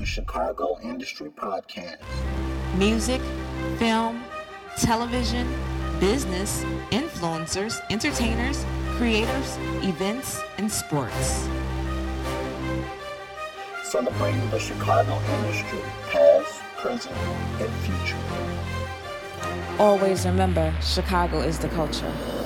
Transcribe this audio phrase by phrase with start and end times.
[0.00, 1.98] the Chicago Industry Podcast.
[2.78, 3.20] Music,
[3.78, 4.24] film,
[4.78, 5.46] television,
[6.00, 8.64] business, influencers, entertainers,
[8.96, 11.46] creators, events, and sports.
[13.84, 17.14] Celebrating the Chicago industry, past, present,
[17.60, 18.16] and future.
[19.78, 22.39] Always remember, Chicago is the culture.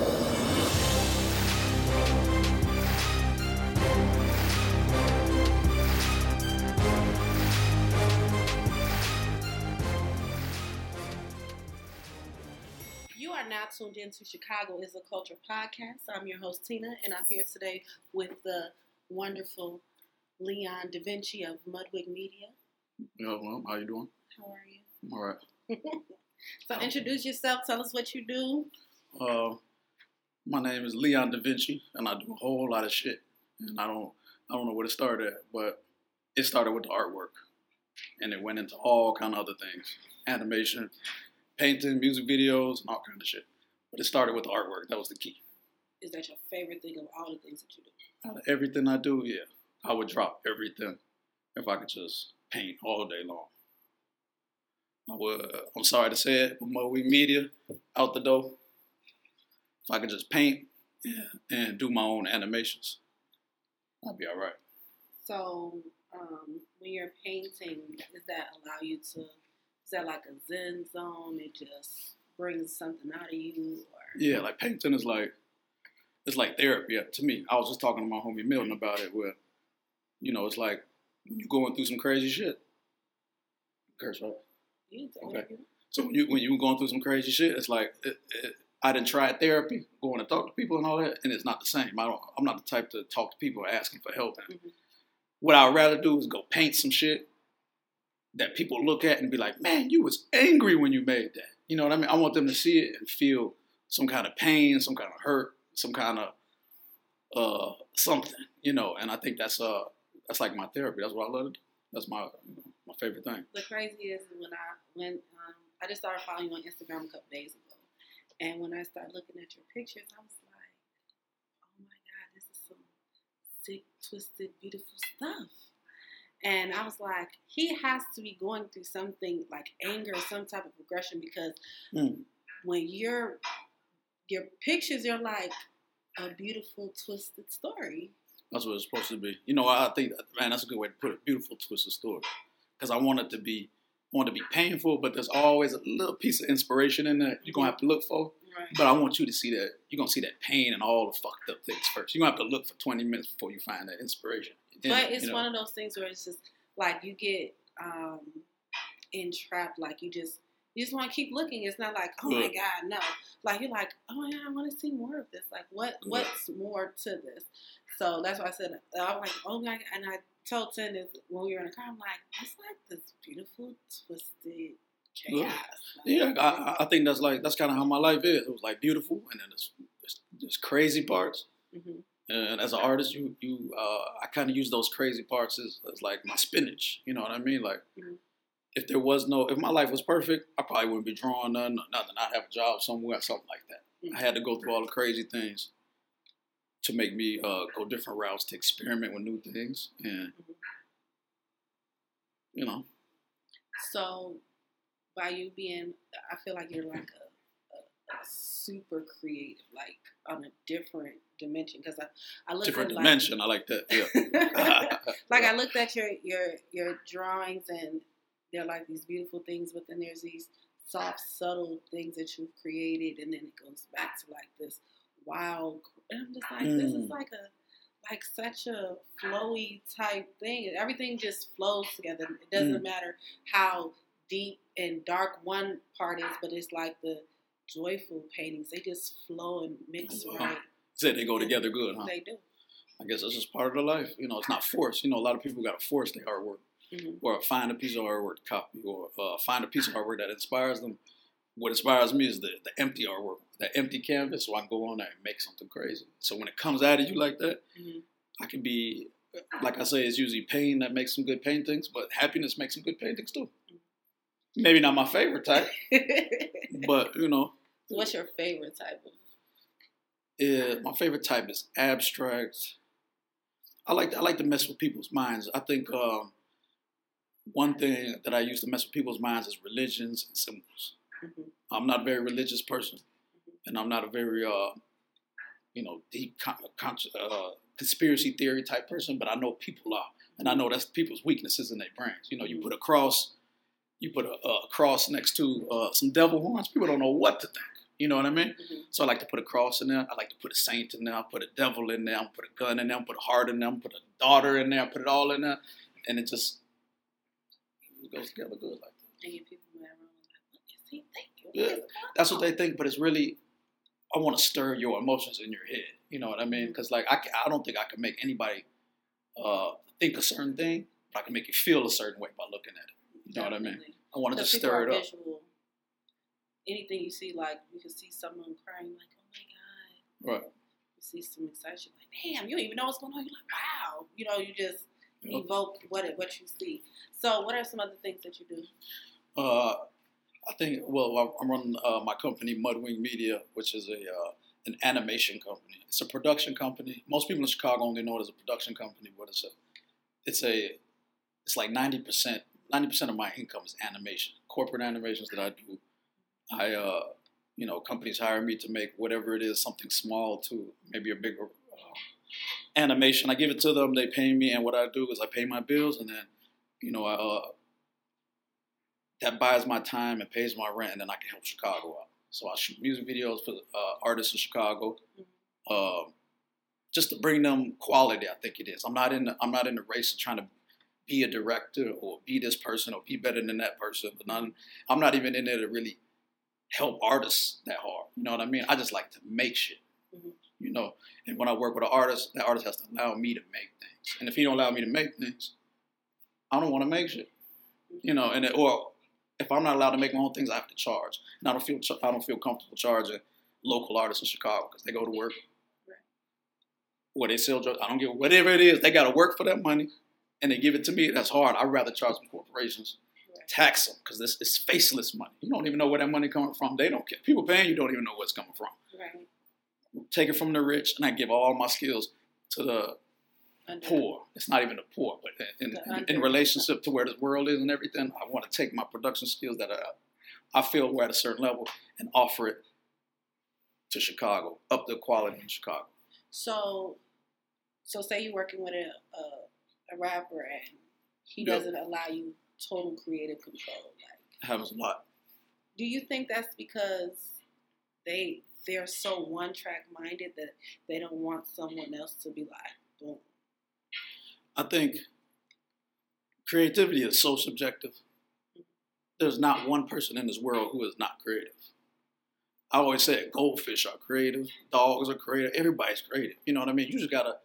[14.05, 16.13] Now tuned in to Chicago is a Culture podcast.
[16.13, 17.83] I'm your host, Tina, and I'm here today
[18.13, 18.69] with the
[19.09, 19.81] wonderful
[20.39, 22.47] Leon Da Vinci of Mudwig Media.
[23.17, 24.07] Yeah, well, how you doing?
[24.37, 24.79] How are you?
[25.03, 25.79] I'm all right.
[26.67, 27.61] So, introduce yourself.
[27.65, 28.65] Tell us what you do.
[29.19, 29.55] Uh,
[30.45, 33.21] my name is Leon Da Vinci, and I do a whole lot of shit.
[33.59, 34.11] And I don't,
[34.51, 35.81] I don't know where to start at, but
[36.35, 37.33] it started with the artwork,
[38.21, 39.97] and it went into all kind of other things:
[40.27, 40.91] animation,
[41.57, 43.45] painting, music videos, and all kind of shit.
[43.91, 44.89] But it started with the artwork.
[44.89, 45.41] That was the key.
[46.01, 48.29] Is that your favorite thing of all the things that you do?
[48.29, 49.45] Out of everything I do, yeah,
[49.83, 50.97] I would drop everything
[51.55, 53.45] if I could just paint all day long.
[55.09, 55.51] I would.
[55.75, 57.49] I'm sorry to say it, but Moe Media
[57.95, 58.51] out the door.
[59.83, 60.65] If I could just paint
[61.03, 62.97] and, and do my own animations,
[64.07, 64.53] I'd be all right.
[65.25, 65.77] So,
[66.13, 67.81] um, when you're painting,
[68.13, 69.19] does that allow you to?
[69.19, 71.37] Is that like a zen zone?
[71.39, 75.33] It just brings something out of you, or Yeah, like painting is like
[76.25, 77.45] it's like therapy to me.
[77.49, 79.33] I was just talking to my homie Milton about it, where
[80.21, 80.83] you know it's like
[81.25, 82.59] you going through some crazy shit.
[83.99, 84.33] Curse right.
[85.23, 85.55] Okay.
[85.89, 88.91] So when you when you going through some crazy shit, it's like it, it, I
[88.91, 91.65] didn't try therapy, going to talk to people and all that, and it's not the
[91.65, 91.91] same.
[91.97, 92.19] I don't.
[92.37, 94.37] I'm not the type to talk to people asking for help.
[94.49, 94.59] Mhm.
[95.39, 97.29] What I'd rather do is go paint some shit
[98.33, 101.54] that people look at and be like, "Man, you was angry when you made that."
[101.67, 102.09] You know what I mean?
[102.09, 103.55] I want them to see it and feel
[103.87, 106.33] some kind of pain, some kind of hurt, some kind of
[107.35, 108.33] uh something.
[108.61, 109.83] You know, and I think that's uh
[110.27, 111.01] that's like my therapy.
[111.01, 111.59] That's what I love to do.
[111.93, 112.27] That's my
[112.87, 113.45] my favorite thing.
[113.53, 117.11] The crazy is when I when um, I just started following you on Instagram a
[117.11, 117.75] couple days ago,
[118.41, 120.73] and when I started looking at your pictures, I was like,
[121.65, 122.83] "Oh my God, this is some
[123.63, 125.49] sick, twisted, beautiful stuff."
[126.43, 130.45] And I was like, he has to be going through something like anger or some
[130.45, 131.53] type of aggression because
[131.93, 132.23] Mm.
[132.63, 133.39] when you're
[134.27, 135.51] your pictures are like
[136.17, 138.11] a beautiful, twisted story.
[138.51, 139.37] That's what it's supposed to be.
[139.45, 141.25] You know, I think, man, that's a good way to put it.
[141.25, 142.21] Beautiful twisted story.
[142.77, 143.69] Because I want it to be,
[144.15, 147.53] want to be painful, but there's always a little piece of inspiration in there you're
[147.53, 148.31] gonna have to look for.
[148.57, 148.67] Right.
[148.77, 151.17] But I want you to see that you're gonna see that pain and all the
[151.17, 152.15] fucked up things first.
[152.15, 154.53] You're gonna have to look for 20 minutes before you find that inspiration.
[154.83, 155.35] in But it, it's you know?
[155.35, 156.39] one of those things where it's just
[156.77, 158.21] like you get um
[159.11, 160.39] entrapped, like you just
[160.75, 161.63] you just want to keep looking.
[161.63, 162.97] It's not like, oh my god, no.
[163.43, 165.45] Like you're like, oh yeah, I want to see more of this.
[165.51, 167.43] Like what what's more to this?
[167.97, 169.85] So that's why I said I'm like, oh my, god.
[169.95, 170.93] and I told Tim
[171.29, 171.85] when we were in the car.
[171.87, 173.73] I'm like, it's like this beautiful
[174.05, 174.75] twisted
[175.15, 175.55] chaos.
[176.05, 176.25] Yeah.
[176.27, 178.41] Like, Yeah, I, I- think that's like that's kind of how my life is.
[178.41, 179.71] It was like beautiful, and then there's,
[180.41, 181.45] there's, crazy parts.
[181.75, 182.03] mhm.
[182.27, 185.79] And as an artist, you you uh, I kind of use those crazy parts as,
[185.93, 187.01] as like my spinach.
[187.05, 187.61] You know what I mean?
[187.61, 188.17] Like Mhm.
[188.75, 191.77] If there was no, if my life was perfect, I probably wouldn't be drawing none,
[191.91, 192.15] nothing.
[192.17, 194.15] I'd have a job somewhere, something like that.
[194.15, 195.69] I had to go through all the crazy things
[196.83, 200.33] to make me uh, go different routes to experiment with new things, and
[202.53, 202.85] you know,
[203.91, 204.35] So,
[205.15, 205.93] by you being,
[206.31, 209.97] I feel like you're like a, a, a super creative, like
[210.29, 211.81] on a different dimension.
[211.83, 212.05] Because I,
[212.47, 213.41] I looked different at dimension.
[213.41, 213.85] I like that.
[213.89, 214.05] Yeah.
[214.53, 214.99] Like,
[215.29, 218.01] like I looked at your your your drawings, and
[218.55, 220.47] they're like these beautiful things, but then there's these
[220.87, 224.79] soft, subtle things that you've created, and then it goes back to like this
[225.25, 225.81] wild.
[226.09, 227.09] And I'm just like, this is Mm.
[227.09, 227.49] like a
[228.11, 230.71] like such a flowy type thing.
[230.77, 232.27] Everything just flows together.
[232.39, 232.83] It doesn't Mm.
[232.83, 233.17] matter
[233.51, 233.93] how
[234.29, 237.23] deep and dark one part is, but it's like the
[237.67, 238.69] joyful paintings.
[238.69, 240.35] They just flow and mix Wow.
[240.37, 240.57] right.
[240.93, 242.05] Said they go together good, huh?
[242.05, 242.37] They do.
[243.01, 244.13] I guess that's just part of the life.
[244.19, 245.03] You know, it's not forced.
[245.03, 246.59] You know, a lot of people got to force their artwork.
[246.95, 247.17] Mhm.
[247.21, 250.29] or find a piece of artwork copy, or uh, find a piece of artwork that
[250.29, 250.97] inspires them.
[251.55, 254.89] What inspires me is the, the empty artwork, the empty canvas, so I can go
[254.89, 256.05] on there and make something crazy.
[256.19, 258.03] So when it comes out of you like that, Mhm.
[258.41, 259.09] I can be,
[259.61, 262.83] like I say, it's usually pain that makes some good paintings, but happiness makes some
[262.83, 263.49] good paintings too.
[264.57, 265.67] Maybe not my favorite type,
[266.87, 267.53] but you know,
[267.89, 269.11] What's your favorite type of?
[270.37, 272.57] Yeah, my favorite type is abstract.
[273.87, 275.49] I like to, I like to mess with people's minds.
[275.53, 276.31] I think um,
[277.53, 280.95] one thing that I used to mess with people's minds is religions and symbols.
[281.23, 281.51] Mhm.
[281.71, 282.99] I'm not a very religious person,
[283.65, 284.71] and I'm not a very, uh,
[285.73, 289.17] you know, deep con- con- uh, conspiracy theory type person.
[289.17, 292.29] But I know people are, and I know that's people's weaknesses in their brains.
[292.29, 293.33] You know, you put a cross,
[293.99, 296.67] you put a, a cross next to uh, some devil horns.
[296.67, 297.65] People don't know what to think.
[297.97, 298.55] You know what I mean?
[298.71, 298.83] Mhm.
[298.91, 300.05] So I like to put a cross in there.
[300.11, 301.15] I like to put a saint in there.
[301.15, 302.17] I put a devil in there.
[302.19, 302.97] I put a gun in there.
[302.97, 303.69] I put a heart in there.
[303.69, 304.81] I put a daughter in there.
[304.81, 305.59] I put it all in there,
[306.07, 306.59] and it just
[308.05, 309.25] it goes together good like that.
[309.25, 311.51] And get people mad around like, what is he thinking?
[311.53, 313.37] Yeah, What is going That's what they think, but it's really
[314.15, 315.99] I want to stir your emotions in your head.
[316.09, 316.67] You know what I mean?
[316.67, 318.65] Because like I, I don't think I can make anybody
[319.43, 322.45] uh, think a certain thing, but I can make you feel a certain way by
[322.51, 322.95] looking at it.
[323.25, 323.79] You know what I mean?
[324.15, 325.03] I want to just stir it up.
[325.03, 325.41] visual.
[326.67, 330.39] Anything you see, like you can see someone crying, like, oh my god.
[330.39, 330.43] Right.
[330.95, 333.25] You see some excitement, like, damn, you don't even know what's going on.
[333.25, 334.05] You're like, wow.
[334.15, 334.85] You know, you just.
[335.27, 336.83] Evoke what it, what you see.
[337.19, 339.41] So, what are some other things that you do?
[339.41, 339.73] Uh,
[340.47, 340.83] I think.
[340.87, 344.31] Well, I'm running uh, my company, Mudwing Media, which is a uh,
[344.67, 345.85] an animation company.
[345.87, 347.03] It's a production company.
[347.09, 349.49] Most people in Chicago only know it as a production company, but it's a
[350.25, 350.71] it's a
[351.45, 355.49] it's like ninety percent ninety percent of my income is animation, corporate animations that I
[355.49, 355.79] do.
[356.51, 357.01] I uh,
[357.55, 361.15] you know, companies hire me to make whatever it is, something small to maybe a
[361.15, 361.93] bigger uh,
[362.75, 363.29] animation.
[363.29, 365.45] I give it to them, they pay me, and what I do is I pay
[365.45, 366.27] my bills, and then
[366.81, 367.41] you know, I, uh,
[369.21, 372.09] that buys my time and pays my rent, and then I can help Chicago out.
[372.29, 374.97] So I shoot music videos for uh, artists in Chicago,
[375.69, 376.13] um,
[376.93, 378.27] just to bring them quality.
[378.29, 378.83] I think it is.
[378.85, 379.25] I'm not in.
[379.25, 380.47] The, I'm not in the race of trying to
[381.07, 384.11] be a director or be this person or be better than that person.
[384.17, 384.53] But none,
[384.89, 385.97] I'm not even in there to really
[386.71, 388.07] help artists that hard.
[388.15, 388.65] You know what I mean?
[388.67, 389.77] I just like to make shit.
[390.15, 390.33] Mhm.
[390.59, 390.95] You know,
[391.27, 393.71] and when I work with an artist, that artist has to allow me to make
[393.79, 394.17] things.
[394.19, 395.51] And if he don't allow me to make things,
[396.51, 397.29] I don't want to make shit.
[398.01, 398.91] You know, and it, or
[399.39, 401.19] if I'm not allowed to make my own things, I have to charge.
[401.39, 403.19] And I don't feel I don't feel comfortable charging
[403.63, 405.33] local artists in Chicago because they go to work.
[405.87, 405.97] Right.
[407.13, 408.81] Where they sell drugs, I don't give whatever it is.
[408.81, 409.89] They got to work for that money,
[410.41, 411.11] and they give it to me.
[411.11, 411.55] That's hard.
[411.57, 412.97] I'd rather charge some corporations,
[413.47, 415.33] tax them because this is faceless money.
[415.41, 416.75] You don't even know where that money coming from.
[416.77, 417.19] They don't care.
[417.25, 418.69] People paying you don't even know where it's coming from.
[418.97, 419.27] Right.
[420.11, 422.09] Take it from the rich, and I give all my skills
[422.51, 422.97] to the
[423.67, 424.25] Under- poor.
[424.35, 427.49] It's not even the poor, but in, The in, in relationship to where this world
[427.49, 431.03] is and everything, I want to take my production skills that I, I feel we're
[431.03, 431.67] at a certain level
[431.99, 432.57] and offer it
[433.91, 435.87] to Chicago, up the quality in Chicago.
[436.31, 436.97] So,
[437.85, 438.87] so say you're working with a
[439.17, 440.77] a, a rapper and
[441.23, 441.47] he Yep.
[441.57, 443.77] doesn't allow you total creative control.
[443.83, 445.05] Like, It happens a lot.
[445.77, 447.41] do you think that's because
[448.05, 450.55] they they're so one track minded that
[450.87, 453.17] they don't want someone else to be like, boom,
[454.55, 454.97] I think
[456.47, 457.91] creativity is so subjective.
[459.19, 461.51] There's not one person in this world who is not creative.
[462.71, 466.37] I always say goldfish are creative, dogs are creative, everybody's creative.
[466.45, 466.87] You know what I mean?
[466.87, 467.37] You just gotta.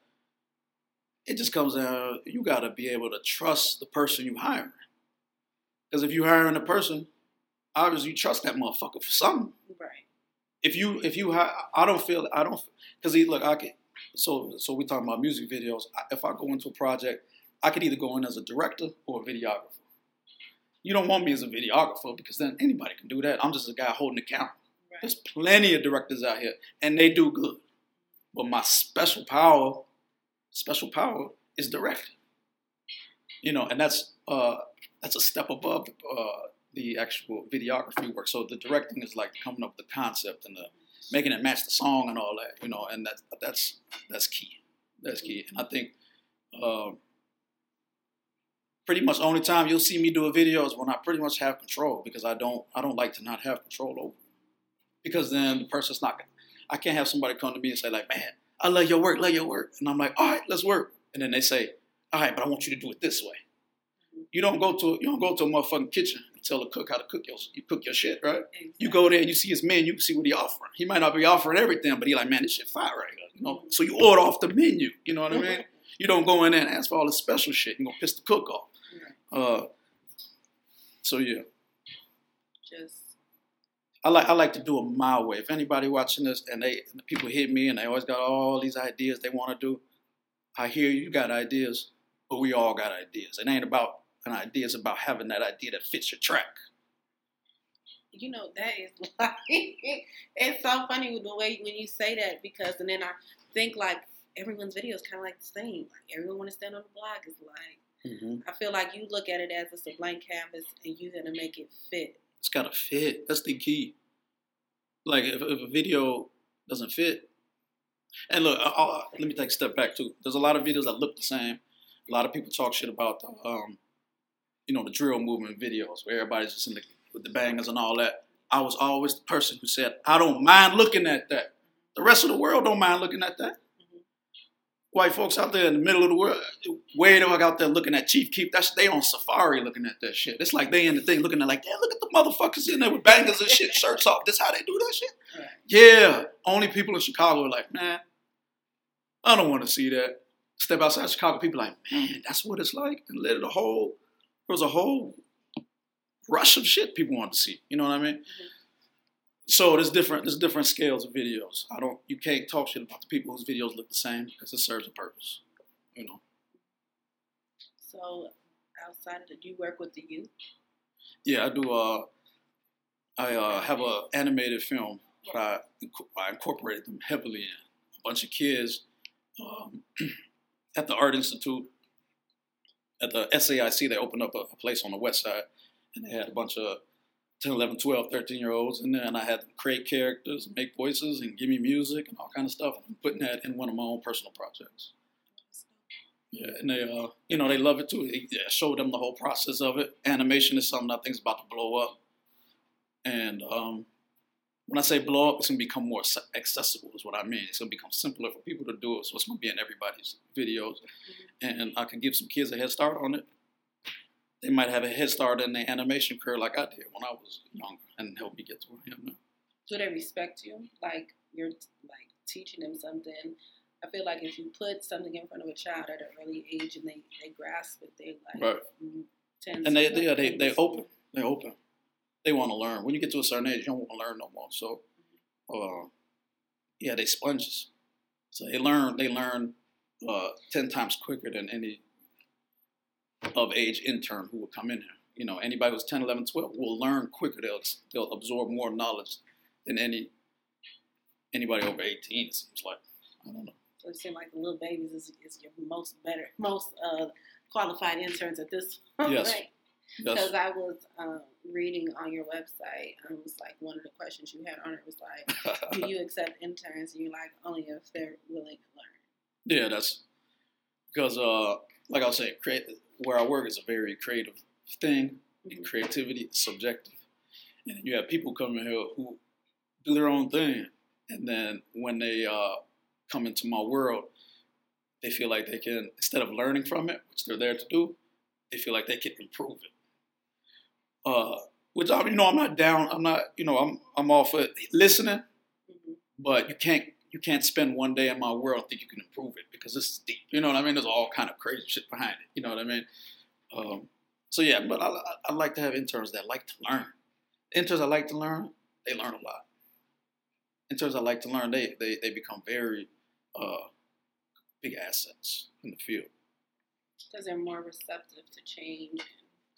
[1.27, 2.21] It just comes down.
[2.27, 4.73] You gotta be able to trust the person you hire.
[5.89, 7.07] Because if you're hiring a person,
[7.77, 9.53] obviously you trust that motherfucker for something.
[10.62, 12.61] If you if you hi- I don't feel I don't
[13.01, 13.71] because look I can
[14.15, 15.83] so so we talking about music videos.
[15.97, 17.25] I- If I go into a project,
[17.62, 19.79] I could either go in as a director or a videographer.
[20.83, 23.45] You don't want me as a videographer because then anybody can do that.
[23.45, 24.52] I'm just a guy holding the camera.
[24.90, 24.99] Right.
[25.02, 27.57] There's plenty of directors out here, and they do good.
[28.35, 29.83] But my special power,
[30.50, 32.14] special power is directing.
[33.43, 34.57] You know, and that's uh,
[35.02, 38.29] that's a step above uh, the actual videography work.
[38.29, 40.67] So the directing is like coming up with the concept and the
[41.12, 42.62] making it match the song and all that.
[42.62, 44.50] You know, and that's that's that's key.
[45.03, 45.45] That's key.
[45.49, 45.91] And I think
[46.62, 46.91] uh,
[48.87, 51.39] pretty much only time you'll see me do a video is when I pretty much
[51.39, 54.15] have control because I don't I don't like to not have control over.
[55.03, 56.23] Because then the person's not.
[56.69, 58.29] I can't have somebody come to me and say like, "Man,
[58.61, 61.23] I love your work, love your work," and I'm like, "All right, let's work." And
[61.23, 61.71] then they say,
[62.12, 63.37] "All right, but I want you to do it this way."
[64.31, 66.97] You don't go to you don't go to a motherfucking kitchen tell the cook how
[66.97, 68.42] to cook your you cook your shit, right?
[68.78, 70.70] You go there and you see his menu, you see what he offering.
[70.75, 73.28] He might not be offering everything, but he like, man, this shit fire right here.
[73.35, 74.90] You know, so you order off the menu.
[75.04, 75.64] You know what I mean?
[75.99, 77.78] You don't go in there and ask for all the special shit.
[77.78, 78.68] You gonna piss the cook off.
[79.32, 79.66] Uh,
[81.02, 81.42] so yeah,
[82.68, 83.16] Just
[84.04, 85.38] I like I like to do it my way.
[85.38, 88.61] If anybody watching this and they the people hit me and they always got all
[88.61, 89.80] these ideas they want to do,
[90.56, 91.90] I hear you got ideas,
[92.28, 93.38] but we all got ideas.
[93.38, 94.65] It ain't about an idea.
[94.67, 96.57] It's about having that idea that fits your track.
[98.12, 99.33] you know that is like
[100.37, 103.11] it's so funny with the way when you say that because and then I
[103.55, 103.99] think like
[104.37, 105.87] everyone's video is kind of like the same.
[105.91, 107.79] Like everyone want to stand on the block is like
[108.19, 111.12] hmm I feel like you look at it as it's a blank canvas and you're
[111.12, 112.21] gonna make it fit.
[112.39, 113.29] It's got to fit.
[113.29, 113.95] That's the key.
[115.05, 116.31] Like if, if a video
[116.69, 117.29] doesn't fit,
[118.31, 120.15] and look, I, I, let me take a step back too.
[120.23, 121.61] There's a lot of videos that look the same.
[122.09, 123.79] A lot of people talk shit about the, um,
[124.71, 126.81] you know, the drill movement videos where everybody's just in the
[127.12, 128.23] with the bangers and all that.
[128.53, 131.55] I was always the person who said, I don't mind looking at that.
[131.97, 133.55] The rest of the world don't mind looking at that.
[133.81, 133.99] Mhm.
[134.93, 136.41] White folks out there in the middle of the world,
[136.97, 138.53] way the fuck out there looking at Chief Keef.
[138.53, 140.37] That's they on safari looking at that shit.
[140.39, 142.79] It's like they in the thing looking at like, yeah, look at the motherfuckers in
[142.79, 144.25] there with bangers and shit, shirts off.
[144.25, 145.11] This how they do that shit.
[145.37, 145.49] Right.
[145.67, 147.99] Yeah, only people in Chicago are like, man,
[149.25, 150.21] I don't want to see that.
[150.59, 153.03] Step outside Chicago, people like, man, that's what it's like.
[153.09, 153.97] And let it a whole,
[154.50, 155.14] there was a whole
[156.28, 157.61] rush of shit people wanted to see.
[157.69, 158.25] You know what I mean?
[159.47, 161.66] So there's different, there's different scales of videos.
[161.71, 164.52] I don't, you can't talk shit about the people whose videos look the same because
[164.52, 165.42] it serves a purpose.
[165.95, 166.21] You know?
[167.78, 168.30] So
[168.88, 170.30] outside of the, do you work with the youth?
[171.25, 171.71] Yeah, I do.
[171.71, 172.02] Uh,
[173.19, 174.99] I uh, have a animated film,
[175.33, 175.59] that I,
[176.16, 178.83] I incorporated them heavily in a bunch of kids
[179.40, 179.83] um,
[180.76, 181.66] at the Art Institute.
[183.02, 185.45] At the SAIC, they opened up a, a place on the west side,
[185.95, 186.78] and they had a bunch of
[187.40, 190.76] 10, 11, 12, 13 year olds in there, and I had them create characters, make
[190.76, 192.75] voices, and give me music and all kind of stuff.
[192.87, 194.92] I'm putting that in one of my own personal projects.
[196.33, 198.09] Yeah, and they, uh, you know, they love it too.
[198.30, 199.97] Yeah, show them the whole process of it.
[200.04, 201.99] Animation is something I think is about to blow up,
[203.04, 203.87] and um,
[204.71, 206.03] when I say blow up, it's gonna become more
[206.37, 206.91] accessible.
[206.95, 207.45] Is what I mean.
[207.49, 210.15] It's gonna become simpler for people to do it, so it's gonna be in everybody's
[210.39, 210.77] videos,
[211.43, 213.27] and I can give some kids a head start on it.
[214.43, 217.11] They might have a head start in the animation career like I did when I
[217.12, 219.12] was younger, and help me get to where I am now.
[219.69, 220.69] Do they respect you?
[220.81, 223.35] Like you're like teaching them something.
[223.85, 226.45] I feel like if you put something in front of a child at an early
[226.53, 228.62] age and they, they grasp it, they like Right.
[228.85, 229.03] mm,
[229.43, 230.85] tend and they to they they they open.
[231.12, 231.55] They open.
[232.25, 232.85] They want to learn.
[232.85, 234.49] When you get to a certain age, you don't want to learn no more.
[234.50, 234.81] So,
[235.53, 235.89] uh,
[236.79, 237.71] yeah, they sponges.
[238.31, 238.97] So they learn.
[238.97, 239.55] They learn
[240.09, 241.81] uh, ten times quicker than any
[243.37, 244.87] of age intern who will come in here.
[245.17, 247.41] You know, anybody who's 10, 11, 12 will learn quicker.
[247.43, 247.61] They'll
[247.93, 249.17] they'll absorb more knowledge
[249.67, 250.11] than any
[251.35, 252.29] anybody over eighteen.
[252.29, 252.79] It seems like.
[253.27, 253.53] I don't know.
[253.79, 257.07] So it seems like the little babies is, is your most better, most uh,
[257.50, 259.12] qualified interns at this point.
[259.12, 259.35] Yes.
[259.99, 260.32] Because.
[260.35, 261.20] I was um,
[261.52, 264.80] reading on your website, it was like one of the questions you had on it
[264.87, 269.59] was like, "Do you accept interns?" And you're like, "Only if they're willing to learn."
[269.62, 270.02] Yeah, that's
[270.92, 271.56] because, uh,
[271.88, 272.66] like I was saying, create
[272.99, 274.35] where I work is a very creative
[274.80, 275.16] thing.
[275.50, 276.92] And creativity is subjective,
[277.66, 279.16] and you have people coming here who
[279.87, 280.66] do their own thing,
[281.09, 282.56] and then when they uh,
[283.11, 284.04] come into my world,
[285.02, 287.97] they feel like they can instead of learning from it, which they're there to do,
[288.52, 289.70] they feel like they can improve it.
[291.04, 291.37] Uh,
[291.73, 292.88] which I, you know, I'm not down.
[292.90, 295.23] I'm not, you know, I'm I'm all for listening,
[295.71, 295.97] Mhm.
[296.19, 299.37] but you can't you can't spend one day in my world think you can improve
[299.37, 300.19] it because it's deep.
[300.30, 300.75] You know what I mean?
[300.75, 302.28] There's all kind of crazy shit behind it.
[302.35, 302.87] You know what I mean?
[303.57, 303.88] Um,
[304.28, 306.87] so yeah, but I, I, I like to have interns that like to learn.
[307.52, 308.50] Interns I like to learn,
[308.87, 309.47] they learn a lot.
[310.71, 312.88] Interns I like to learn, they they, they become very
[313.35, 313.69] uh,
[314.62, 316.11] big assets in the field.
[317.11, 319.00] Because they're more receptive to change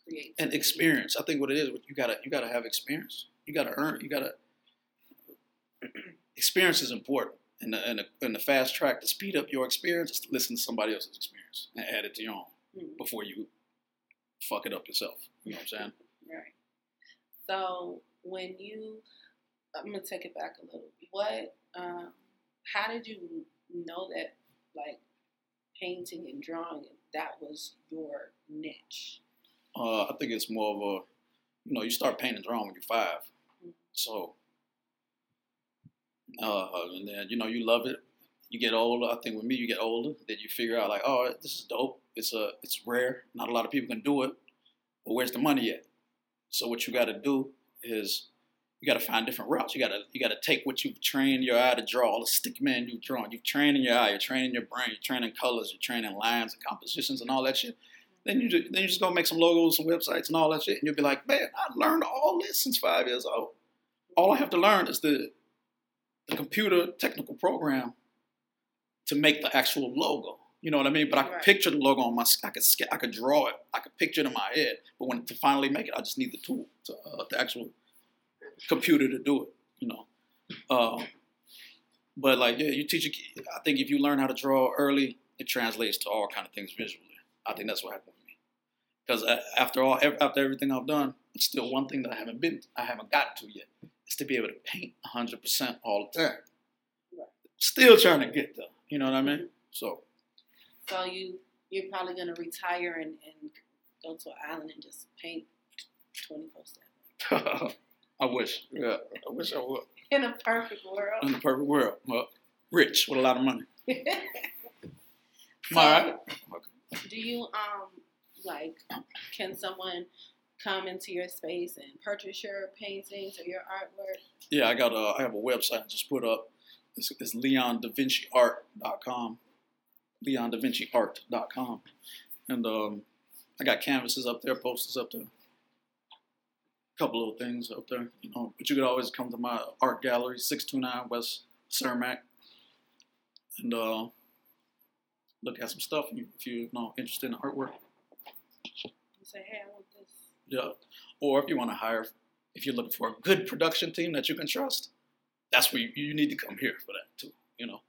[0.07, 0.35] and create.
[0.39, 1.17] and experience.
[1.17, 3.27] I think what it is, you gotta you gotta have experience.
[3.47, 4.01] You gotta earn.
[4.01, 4.33] You gotta
[6.37, 7.37] experience is important.
[7.61, 10.29] And the, and, the, and the fast track to speed up your experience is to
[10.33, 12.45] listen to somebody else's experience and add it to your own
[12.77, 12.97] Mhm.
[12.99, 13.47] before you
[14.41, 15.19] fuck it up yourself.
[15.45, 15.93] You know what I'm saying?
[16.29, 16.55] Right.
[17.49, 19.01] So when you,
[19.77, 20.91] I'm gonna take it back a little.
[21.13, 21.55] What?
[21.77, 22.13] Um,
[22.75, 24.35] how did you know that
[24.75, 24.99] like
[25.81, 29.21] painting and drawing that was your niche?
[29.77, 31.05] Uh, I think it's more of a,
[31.65, 33.21] you know, you start painting drawing when you're 5
[33.65, 33.73] Mhm.
[33.93, 34.37] So,
[36.43, 37.97] uh, and then you know you love it.
[38.49, 39.07] You get older.
[39.07, 41.65] I think with me, you get older, then you figure out like, oh, this is
[41.69, 42.01] dope.
[42.17, 43.25] It's a, it's rare.
[43.35, 44.33] Not a lot of people can do it.
[45.07, 45.85] But where's the money at?
[46.51, 47.51] So what you got to do
[47.83, 48.29] is
[48.81, 49.75] you got to find different routes.
[49.75, 52.21] You got to you got to take what you've trained your eye to draw, all
[52.21, 53.31] the stick man you've drawn.
[53.33, 54.11] You've trained in your eye.
[54.11, 54.89] You're training your brain.
[54.89, 55.71] You're training colors.
[55.73, 57.79] You're training lines and compositions and all that shit.
[58.25, 60.63] Then you just, then you just go make some logos, some websites, and all that
[60.63, 63.49] shit, and you'll be like, man, I learned all this since five years old.
[64.17, 65.31] All I have to learn is the
[66.29, 67.95] the computer technical program
[69.07, 70.39] to make the actual logo.
[70.61, 71.09] You know what I mean?
[71.11, 71.43] But I can Right.
[71.43, 72.25] picture the logo on my.
[72.45, 72.63] I could
[72.93, 73.55] I could draw it.
[73.75, 74.77] I could picture it in my head.
[75.01, 77.71] But when to finally make it, I just need the tool, to, uh, the actual
[78.69, 79.49] computer to do it.
[79.81, 80.07] You know.
[80.71, 81.07] Um,
[82.17, 83.07] but like, yeah, you teach.
[83.07, 86.47] A, I think if you learn how to draw early, it translates to all kind
[86.47, 87.12] of things visually.
[87.47, 88.37] I think that's what happened with me.
[89.07, 92.17] Because uh, after all, ev- after everything I've done, it's still one thing that I
[92.17, 93.67] haven't been, I haven't got to yet.
[94.09, 96.37] Is to be able to paint 100% all the time.
[97.17, 97.27] Right.
[97.59, 98.67] Still trying to get there.
[98.89, 99.49] You know what I mean?
[99.71, 100.01] So
[100.89, 101.39] So you
[101.71, 103.51] you're probably gonna retire and, and
[104.05, 105.45] go to an island and just paint
[106.29, 107.73] twenty four seven.
[108.21, 108.67] I wish.
[108.71, 108.97] Yeah,
[109.29, 109.81] I wish I would.
[110.11, 111.23] In a perfect world.
[111.23, 111.95] In a perfect world.
[112.07, 112.29] Well,
[112.71, 113.63] rich with a lot of money.
[115.75, 116.17] All right.
[117.09, 117.89] Do you um
[118.45, 118.77] like
[119.37, 120.07] can someone
[120.63, 124.17] come into your space and purchase your paintings or your artwork?
[124.51, 126.51] Yeah, I got a, I have a website I just put up.
[126.97, 129.39] It's, it's leondavinciart.com.
[130.27, 131.81] leondavinciart.com.
[132.49, 133.03] And um,
[133.61, 135.23] I got canvases up there, posters up there.
[135.23, 138.53] A couple little things up there, you know.
[138.59, 142.19] But you could always come to my art gallery, 629 West Cermak,
[143.59, 144.09] and uh,
[145.43, 147.73] look at some stuff if you, if you're you know, interested in artwork.
[148.85, 148.91] You
[149.23, 150.09] say, hey, I want this.
[150.47, 150.71] Yeah.
[151.21, 152.07] Or if you want to hire,
[152.55, 154.91] if you're looking for a good production team that you can trust,
[155.51, 157.33] that's where you, you need to come here for that too.
[157.59, 157.81] You know,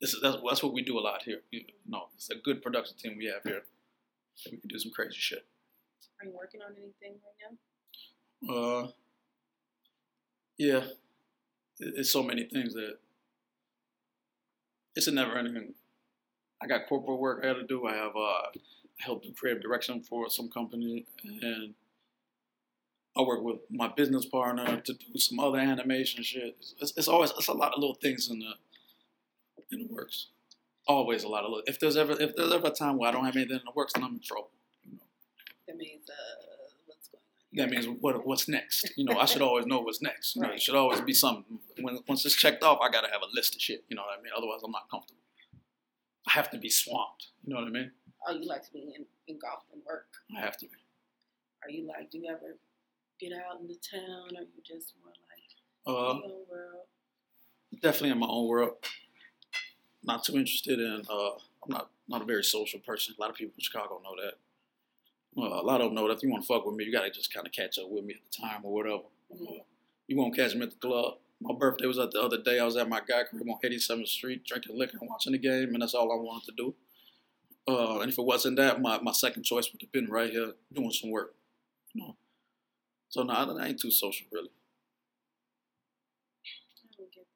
[0.00, 1.40] this is that's, that's what we do a lot here.
[1.50, 3.62] You know, it's a good production team we have here.
[4.50, 5.46] We can do some crazy shit.
[6.20, 8.54] Are you working on anything right now?
[8.54, 8.88] Uh,
[10.58, 10.84] yeah,
[11.78, 12.98] it's so many things that
[14.94, 15.74] it's a never ending.
[16.62, 17.86] I got corporate work I got to do.
[17.86, 18.58] I have uh,
[18.98, 21.74] helped creative direction for some company, and
[23.16, 26.56] I work with my business partner to do some other animation shit.
[26.80, 28.52] It's, it's, always it's a lot of little things in the
[29.72, 30.28] in the works.
[30.86, 31.64] Always a lot of little.
[31.66, 33.72] If there's ever if there's ever a time where I don't have anything in the
[33.74, 34.50] works, then I'm in trouble.
[34.84, 35.02] You know?
[35.66, 36.14] That means uh
[36.86, 37.56] what's going on?
[37.58, 38.92] that means what what's next.
[38.96, 40.36] You know, I should always know what's next.
[40.36, 40.56] You know, Right.
[40.56, 41.58] it should always be something.
[41.80, 43.84] When once it's checked off, I gotta have a list of shit.
[43.88, 44.32] You know what I mean?
[44.36, 45.20] Otherwise, I'm not comfortable.
[46.26, 47.28] I have to be swamped.
[47.44, 47.90] You know what I mean?
[48.26, 50.06] Oh, you like to be in, engulfed in work.
[50.36, 50.72] I have to be.
[51.62, 52.56] Are you like, do you ever
[53.20, 55.46] get out into town or you just more like
[55.86, 56.86] Uh, your own world?
[57.82, 58.76] definitely in my own world.
[60.02, 61.02] Not too interested in.
[61.10, 63.14] Uh, I'm not not a very social person.
[63.18, 64.34] A lot of people in Chicago know that.
[65.40, 66.92] Uh, a lot of them know that if you want to fuck with me, you
[66.92, 69.02] gotta just kind of catch up with me at the time or whatever.
[69.32, 69.60] Uh,
[70.06, 71.18] you won't catch me at the club.
[71.40, 72.58] My birthday was at the other day.
[72.58, 75.74] I was at my guy crib on 87th Street drinking liquor and watching the game,
[75.74, 76.74] and that's all I wanted to do.
[77.68, 80.52] Uh, and if it wasn't that, my, my second choice would have been right here
[80.72, 81.34] doing some work.
[81.92, 82.16] You know.
[83.08, 84.48] So no, I I ain't too social really.
[86.44, 87.26] I don't get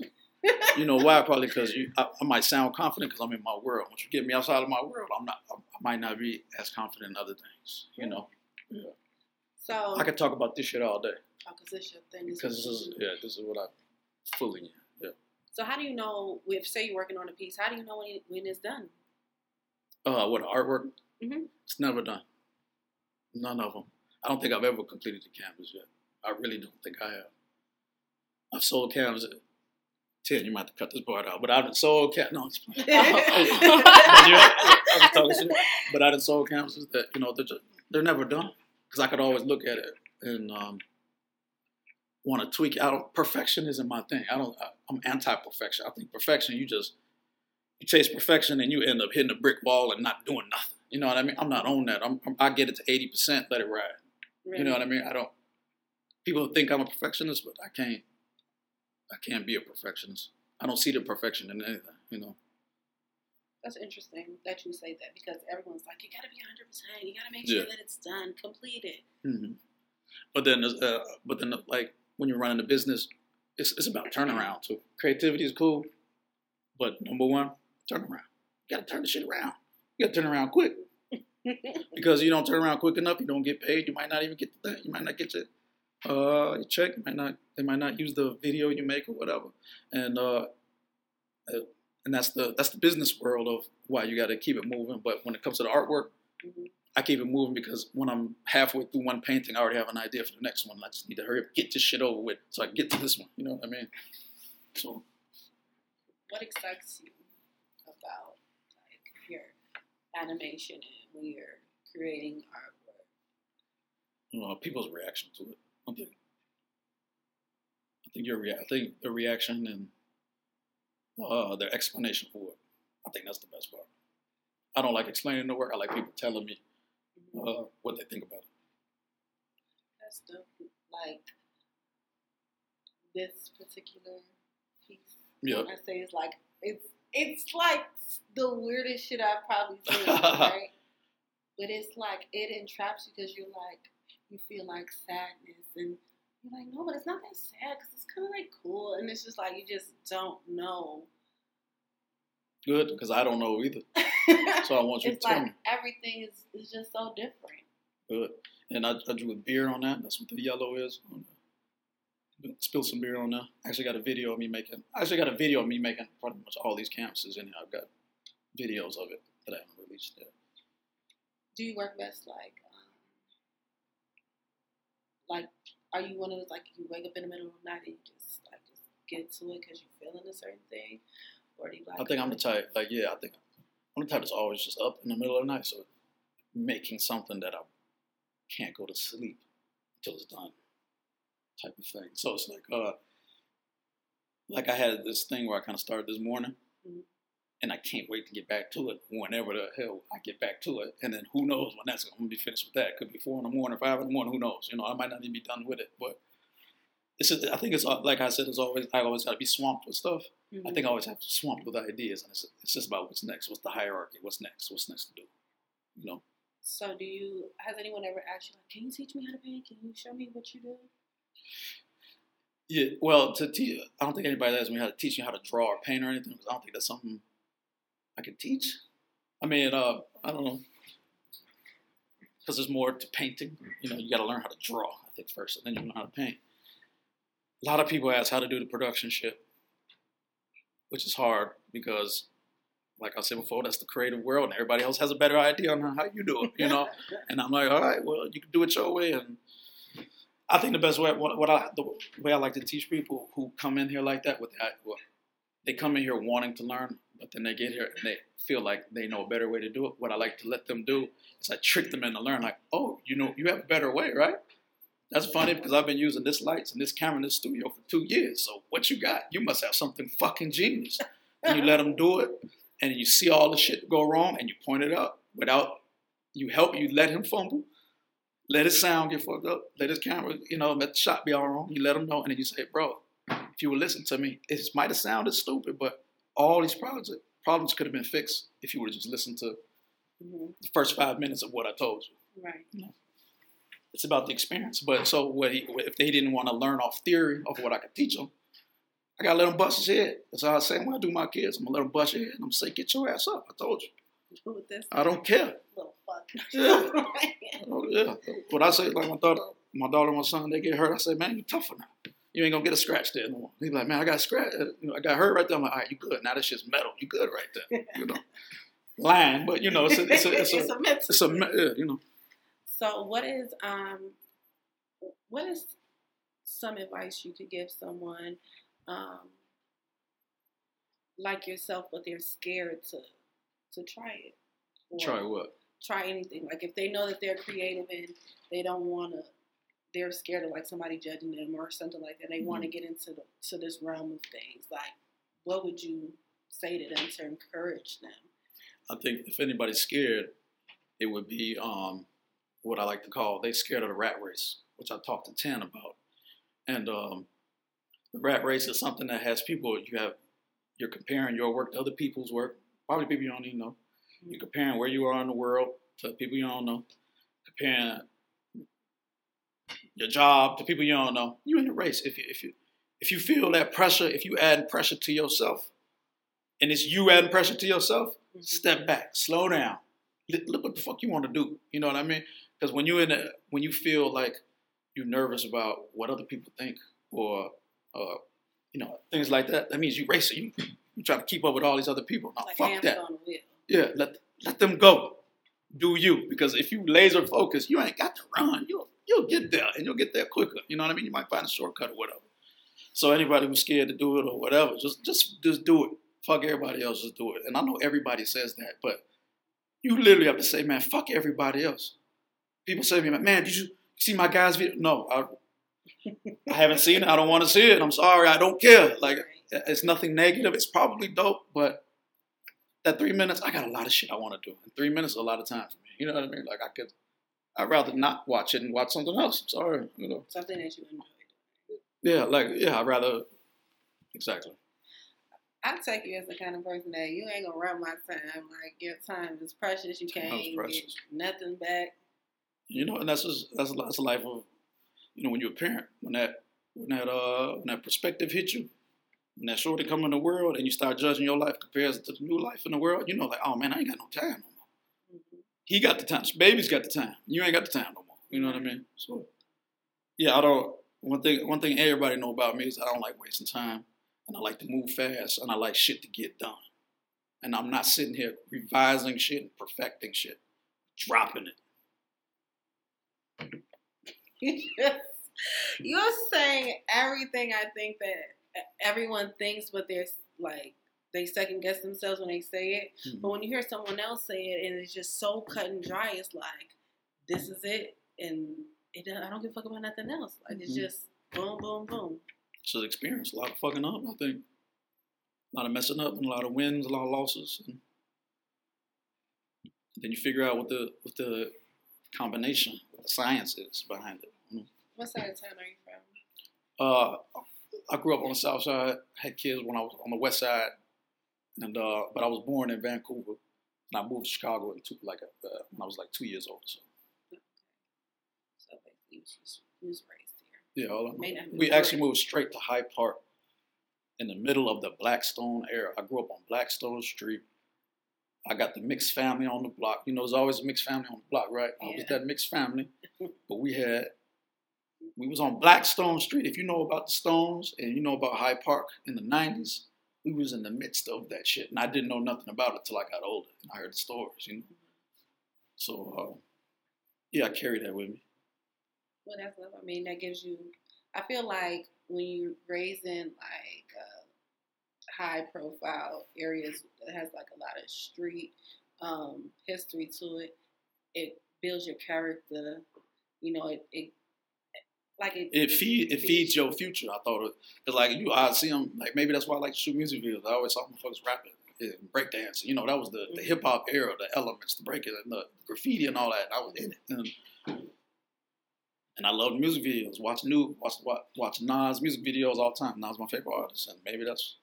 [0.00, 1.22] that from You know why?
[1.22, 3.88] Probably because I, I might sound confident because I'm in my world.
[3.90, 5.38] Once you get me outside of my world, I'm not.
[5.50, 7.88] I, I might not be as confident in other things.
[7.96, 8.28] You know,
[8.70, 8.90] Yeah.
[9.62, 11.14] So, I could talk about this shit all day
[11.52, 12.26] 'cause this your thing.
[12.26, 13.66] This because this is you yeah, this is what I
[14.36, 14.70] fully in.
[15.00, 15.10] Yeah.
[15.52, 17.56] So how do you know if say you're working on a piece?
[17.58, 18.88] How do you know when when it's done?
[20.04, 20.90] Uh, what artwork?
[21.22, 21.48] Mhm.
[21.64, 22.22] It's never done.
[23.34, 23.84] None of them.
[24.24, 25.84] I don't think I've ever completed the canvas yet.
[26.24, 27.30] I really don't think I have.
[28.52, 29.34] I've sold canvases.
[30.24, 32.28] Ten, you might have to cut this part out, but I've sold can.
[32.32, 32.74] No, it's fine.
[32.76, 34.50] But yeah,
[35.00, 35.48] I'm talking.
[35.92, 38.50] But I done sold canvases that you know they're just, they're never done
[38.88, 40.78] because I could always look at it and um,
[42.26, 42.78] want to tweak.
[42.80, 43.12] I don't.
[43.14, 44.24] Perfection isn't my thing.
[44.30, 44.54] I don't.
[44.60, 45.86] I, I'm anti-perfection.
[45.86, 46.56] I think perfection.
[46.56, 46.94] You just
[47.80, 50.76] you chase perfection and you end up hitting a brick wall and not doing nothing.
[50.90, 51.36] You know what I mean?
[51.38, 52.04] I'm not on that.
[52.04, 53.46] I'm, I'm I get it to eighty percent.
[53.50, 53.96] Let it ride.
[54.44, 55.02] You know what I mean?
[55.08, 55.28] I don't.
[56.24, 58.02] People think I'm a perfectionist, but I can't.
[59.12, 60.30] I can't be a perfectionist.
[60.60, 61.80] I don't see the perfection in anything.
[62.10, 62.36] You know.
[63.62, 66.68] That's interesting that you say that because everyone's like, you gotta be 100.
[66.68, 67.64] percent You gotta make sure Yeah.
[67.68, 69.00] that it's done, completed.
[69.24, 69.54] hmm
[70.32, 73.08] But then, uh, but then, like when you're running a business,
[73.58, 74.80] it's it's about turnaround too.
[75.00, 75.84] Creativity is cool,
[76.78, 77.52] but number one,
[77.90, 78.26] turnaround.
[78.68, 79.52] You gotta turn the shit around.
[79.98, 80.74] You gotta turn around quick
[81.94, 83.88] because you don't turn around quick enough, you don't get paid.
[83.88, 84.82] You might not even get the thing.
[84.84, 85.44] You might not get your
[86.06, 86.96] uh your check.
[86.96, 87.36] You might not.
[87.56, 89.46] They might not use the video you make or whatever.
[89.92, 90.46] And uh,
[91.52, 91.60] uh,
[92.04, 95.00] and that's the that's the business world of why you got to keep it moving.
[95.02, 96.08] But when it comes to the artwork,
[96.44, 96.70] Mhm.
[96.96, 99.98] I keep it moving because when I'm halfway through one painting, I already have an
[99.98, 100.78] idea for the next one.
[100.82, 102.90] I just need to hurry up, get this shit over with, so I can get
[102.90, 103.28] to this one.
[103.36, 103.88] You know what I mean?
[104.74, 105.02] So
[106.30, 107.10] What excites you
[107.84, 108.36] about
[108.76, 109.42] like your
[110.20, 110.82] animation and
[111.12, 111.60] when you're
[111.94, 113.04] creating artwork?
[114.30, 115.58] you know, people's reaction to it.
[115.88, 116.08] I think,
[118.06, 119.88] I think your rea- I think the reaction and
[121.26, 122.58] uh, their explanation for it.
[123.06, 123.84] I think that's the best part.
[124.74, 125.72] I don't like explaining the work.
[125.74, 126.60] I like people telling me
[127.36, 128.52] uh, what they think about it.
[130.00, 130.44] That's the
[130.92, 131.22] like
[133.14, 134.18] this particular
[134.86, 135.18] piece.
[135.42, 135.62] Yeah.
[135.62, 137.86] I say it's like it's it's like
[138.34, 140.70] the weirdest shit I've probably seen, right?
[141.58, 143.80] but it's like it entraps you because you're like
[144.30, 145.96] you feel like sadness and
[146.42, 149.08] you're like no, but it's not that sad because it's kind of like cool and
[149.10, 151.02] it's just like you just don't know.
[152.66, 153.80] Good, because I don't know either.
[154.64, 155.52] So I want you to tell like me.
[155.66, 157.62] everything is, is just so different.
[158.08, 158.30] Good.
[158.70, 160.02] And I, I drew a beer on that.
[160.02, 161.00] That's what the yellow is.
[162.58, 163.42] Spill some beer on there.
[163.64, 164.82] I actually got a video of me making.
[164.94, 167.54] I actually got a video of me making pretty much all these canvases in here.
[167.62, 167.84] I've got
[168.58, 170.32] videos of it that I haven't released yet.
[171.56, 172.82] Do you work best like um,
[175.28, 175.46] like
[175.92, 177.82] are you one of those like you wake up in the middle of the night
[177.86, 181.00] and you just like just get to it because you're feeling a certain thing,
[181.58, 182.00] or do you like?
[182.00, 182.70] I think I'm the type.
[182.74, 183.34] Like, yeah, I think
[183.96, 185.66] I'm the type that's always just up in the middle of the night.
[185.66, 185.84] So
[186.54, 187.60] making something that I
[188.54, 189.38] can't go to sleep
[189.98, 190.50] until it's done,
[191.62, 192.10] type of thing.
[192.14, 192.92] So it's like, uh,
[194.48, 196.54] like I had this thing where I kind of started this morning,
[196.86, 197.02] Mhm.
[197.62, 199.02] and I can't wait to get back to it.
[199.10, 202.28] Whenever the hell I get back to it, and then who knows when that's to
[202.28, 202.96] be finished with that?
[202.96, 204.32] Could be four in the morning, five in the morning.
[204.32, 204.68] Who knows?
[204.70, 206.20] You know, I might not even be done with it, but.
[207.18, 208.46] It's just, I think it's uh, like I said.
[208.46, 210.22] It's always I always got to be swamped with stuff.
[210.52, 210.68] Mhm.
[210.68, 213.24] I think I always have to swamped with ideas, and it's, it's just about what's
[213.24, 215.22] next, what's the hierarchy, what's next, what's next to do.
[215.98, 216.22] You know,
[216.60, 217.46] So do you?
[217.56, 219.66] Has anyone ever asked you like, can you teach me how to paint?
[219.66, 220.76] Can you show me what you do?
[222.68, 222.90] yeah.
[223.00, 225.40] Well, to teach, I don't think anybody asked me how to teach you how to
[225.42, 226.36] draw or paint or anything.
[226.36, 227.20] 'cause I don't think that's something
[228.18, 228.76] I can teach.
[229.42, 230.60] I mean, uh, I don't know,
[232.40, 233.56] because there's more to painting.
[233.82, 234.88] You know, you got to learn how to draw.
[235.06, 236.38] I think first, and then you learn how to paint.
[237.66, 239.40] A lot of people ask how to do the production shit,
[240.90, 242.28] which is hard because,
[243.00, 245.72] like I said before, that's the creative world, and everybody else has a better idea
[245.72, 246.52] on how you do it.
[246.58, 246.88] You know.
[247.28, 249.12] And I'm like, all right, well, you can do it your way.
[249.12, 249.38] And
[250.48, 251.84] I think the best way, what, what I, the
[252.22, 254.98] way I like to teach people who come in here like that, with that, well,
[255.66, 258.60] they come in here wanting to learn, but then they get here and they feel
[258.60, 259.94] like they know a better way to do it.
[259.98, 261.08] What I like to let them do
[261.40, 264.12] is I trick them into learn, like, oh, you know, you have a better way,
[264.14, 264.36] right?
[265.10, 267.80] That's funny because I've been using this lights and this camera in this studio for
[267.88, 268.44] two years.
[268.44, 269.22] So what you got?
[269.30, 270.98] You must have something fucking genius.
[271.44, 272.30] And you let them do it,
[272.82, 275.80] and you see all the shit go wrong, and you point it up without
[276.34, 276.74] you help.
[276.74, 277.62] You let him fumble,
[278.48, 281.32] let his sound get fucked up, let his camera, you know, let the shot be
[281.32, 281.68] all wrong.
[281.70, 284.40] You let him know, and then you say, bro, if you would listen to me,
[284.48, 286.04] it might have sounded stupid, but
[286.36, 287.10] all these problems
[287.44, 289.54] problems could have been fixed if you would have just listened to
[290.22, 292.64] hmm the first five minutes of what I told you Right.
[293.96, 294.80] It's about the experience.
[294.80, 297.78] But so what he, if they didn't want to learn off theory of what I
[297.78, 298.30] could teach them,
[299.18, 300.16] I gotta let them bust his head.
[300.30, 301.56] That's how I say when I do my kids.
[301.56, 302.32] I'm gonna let them bust your head.
[302.34, 303.46] I'm gonna say, get your ass up.
[303.50, 303.88] I told you.
[304.92, 305.54] I don't care.
[305.76, 306.28] little fuck.
[306.52, 306.90] Yeah.
[307.70, 308.14] Oh, yeah.
[308.50, 309.40] What I say, like my daughter,
[309.74, 310.92] my daughter and my son, they get hurt.
[310.94, 311.86] I say, man, you tougher now.
[312.34, 313.50] You ain't gonna get a scratch there no more.
[313.60, 314.52] He's like, man, I got a scratch.
[314.52, 315.56] uh, You know, I got hurt right there.
[315.56, 316.22] I'm like, all right, you good.
[316.22, 316.90] Now this shit's metal.
[316.98, 317.84] You good right there.
[317.96, 318.16] You know,
[318.98, 321.06] lying, but you know, it's a, it's a, it's a, it's a mental.
[321.08, 322.00] it's a, me- yeah, you know.
[322.78, 324.10] So what is um
[325.30, 325.76] what is
[326.44, 328.36] some advice you could give someone
[328.86, 329.20] um
[331.18, 332.98] like yourself but they're scared to
[333.72, 334.34] to try it?
[334.90, 335.54] Or Try what?
[335.82, 336.46] try anything.
[336.50, 338.08] Like if they know that they're creative and
[338.50, 339.22] they don't wanna
[339.94, 342.28] they're scared of like somebody judging them or something like that.
[342.28, 344.66] They want to get into the, to this realm of things.
[344.70, 344.92] Like,
[345.44, 346.12] what would you
[346.50, 348.10] say to them to encourage them?
[348.90, 350.26] I think if anybody's scared,
[351.00, 352.04] it would be um,
[352.66, 355.34] what I like to call they scared of the rat race, which I talked to
[355.34, 355.96] Ten about.
[356.68, 357.26] And um,
[358.12, 360.12] the rat race is something that has people you have
[360.78, 363.76] you're comparing your work to other people's work, probably people you don't even know.
[364.26, 365.68] You're comparing where you are in the world
[366.00, 366.84] to people you don't know,
[367.46, 368.00] comparing
[369.94, 371.38] your job to people you don't know.
[371.44, 372.02] You're in the race.
[372.04, 372.52] If you if you
[373.00, 375.70] if you feel that pressure, if you add pressure to yourself,
[376.60, 379.76] and it's you adding pressure to yourself, step back, slow down.
[380.46, 381.58] Look what the fuck you want to do.
[381.72, 382.22] You know what I mean?
[382.58, 384.36] Because when you in a, when you feel like
[384.94, 386.76] you're nervous about what other people think
[387.10, 387.50] or
[387.94, 388.14] uh,
[388.72, 390.52] you know things like that, that means you're racing.
[390.56, 392.32] You you trying to keep up with all these other people.
[392.36, 392.98] Now Like fuck that.
[393.68, 395.16] Yeah, let let them go.
[395.76, 396.26] Do you?
[396.28, 398.66] Because if you laser focus, you ain't got to run.
[398.68, 400.56] You'll you'll get there, and you'll get there quicker.
[400.68, 401.04] You know what I mean?
[401.04, 402.20] You might find a shortcut or whatever.
[402.92, 405.90] So anybody who's scared to do it or whatever, just just just do it.
[406.24, 407.42] Fuck everybody else, just do it.
[407.46, 409.04] And I know everybody says that, but
[409.82, 411.96] you literally have to say, man, fuck everybody else.
[412.66, 414.74] People say to me, man, did you see my guy's video?
[414.78, 415.24] No, I,
[416.50, 417.08] I haven't seen it.
[417.08, 417.80] I don't want to see it.
[417.80, 418.28] I'm sorry.
[418.28, 418.96] I don't care.
[419.00, 419.18] Like
[419.50, 420.52] it's nothing negative.
[420.54, 421.84] It's probably dope, but
[422.84, 424.56] that three minutes, I got a lot of shit I want to do.
[424.64, 425.90] And three minutes is a lot of time for me.
[425.98, 426.44] You know what I mean?
[426.44, 426.92] Like I could,
[427.56, 429.42] I'd rather not watch it and watch something else.
[429.42, 430.24] I'm sorry, you know.
[430.28, 431.04] something that you enjoy.
[432.02, 433.22] Yeah, like yeah, I'd rather.
[434.14, 434.52] Exactly.
[435.64, 438.20] I take you as the kind of person that you ain't gonna run my time.
[438.34, 440.00] Like your time is precious.
[440.00, 440.80] You Time is can't precious.
[440.80, 441.88] get nothing back.
[442.68, 444.44] You know, and that's just that's a, that's the life of
[445.14, 446.42] you know when you're a parent when that
[446.74, 448.68] when that uh when that perspective hits you
[449.36, 452.12] when that shorty come in the world and you start judging your life compared to
[452.12, 454.08] the new life in the world, you know, like oh man, I ain't got no
[454.10, 455.20] time no more.
[455.20, 455.42] Mhm.
[455.64, 456.24] He got the time.
[456.36, 457.16] Baby's got the time.
[457.26, 458.16] You ain't got the time no more.
[458.30, 458.84] You know what I mean?
[458.96, 459.26] So
[460.18, 460.74] yeah, I don't.
[461.02, 463.84] One thing one thing everybody know about me is I don't like wasting time,
[464.26, 466.54] and I like to move fast, and I like shit to get done.
[467.42, 470.40] And I'm not sitting here revising shit and perfecting shit,
[470.96, 471.54] dropping it.
[475.80, 480.06] You're saying everything I think that everyone thinks, but they're
[480.38, 480.74] like
[481.12, 482.92] they second guess themselves when they say it.
[483.08, 483.20] Mhm.
[483.20, 486.12] But when you hear someone else say it and it's just so cut and dry,
[486.14, 486.70] it's like
[487.28, 488.48] this is it, and
[488.94, 490.36] it I don't give a fuck about nothing else.
[490.48, 490.80] Like it's Mhm.
[490.82, 492.20] just boom, boom, boom.
[492.62, 493.32] It's an experience.
[493.32, 494.44] A lot of fucking up, I think.
[495.52, 497.62] A lot of messing up and a lot of wins, a lot of losses.
[497.64, 497.80] And
[499.96, 501.52] then you figure out what the what the
[502.14, 504.32] combination, what the science is behind it.
[504.96, 506.02] What side of town are you from?
[506.78, 507.16] Uh,
[507.90, 508.96] I grew up on the south side.
[509.16, 510.70] Had kids when I was on the west side,
[511.60, 513.32] and uh, but I was born in Vancouver,
[513.92, 516.46] and I moved to Chicago in two, like uh, when I was like two years
[516.50, 516.60] old.
[516.64, 516.80] So
[518.58, 518.76] So
[519.10, 520.32] basically, you was, raised
[520.74, 520.86] here.
[520.86, 523.16] yeah, all I- May not be we actually moved straight to Hyde Park
[524.18, 525.90] in the middle of the Blackstone era.
[525.98, 527.40] I grew up on Blackstone Street.
[528.48, 530.02] I got the mixed family on the block.
[530.06, 531.70] You know, there's always a mixed family on the block, right?
[531.82, 532.88] I was that mixed family,
[533.48, 534.06] but we had
[535.16, 536.46] we was on Blackstone Street.
[536.46, 539.84] If you know about the Stones and you know about Hyde Park in the '90s,
[540.24, 542.84] we was in the midst of that shit, and I didn't know nothing about it
[542.84, 544.46] till I got older and I heard the stories.
[544.46, 544.62] You know,
[545.76, 546.38] so uh,
[547.32, 548.22] yeah, I carry that with me.
[549.26, 549.72] Well, that's love.
[549.80, 550.58] I mean, that gives you.
[551.14, 557.46] I feel like when you raise in like uh, high profile areas that has like
[557.54, 558.52] a lot of street
[559.02, 560.56] um, history to it,
[561.14, 562.82] it builds your character.
[563.40, 564.12] You know, it, it
[565.18, 565.48] like it.
[565.52, 567.06] it feed it feeds your future.
[567.10, 567.52] I thought
[567.84, 570.22] because like you, I see them like maybe that's why I like to shoot music
[570.22, 570.46] videos.
[570.46, 572.64] I always saw motherfuckers rapping, yeah, breakdancing.
[572.64, 573.46] You know, that was the, the Mhm.
[573.46, 576.48] hip hop era, the elements, the breaking, and the graffiti and all that.
[576.54, 577.28] I was in it, and,
[579.16, 580.20] and I loved music videos.
[580.20, 583.00] Watch new, watch watch, watch Nas music videos all the time.
[583.00, 584.56] Nas my favorite artist, and maybe that's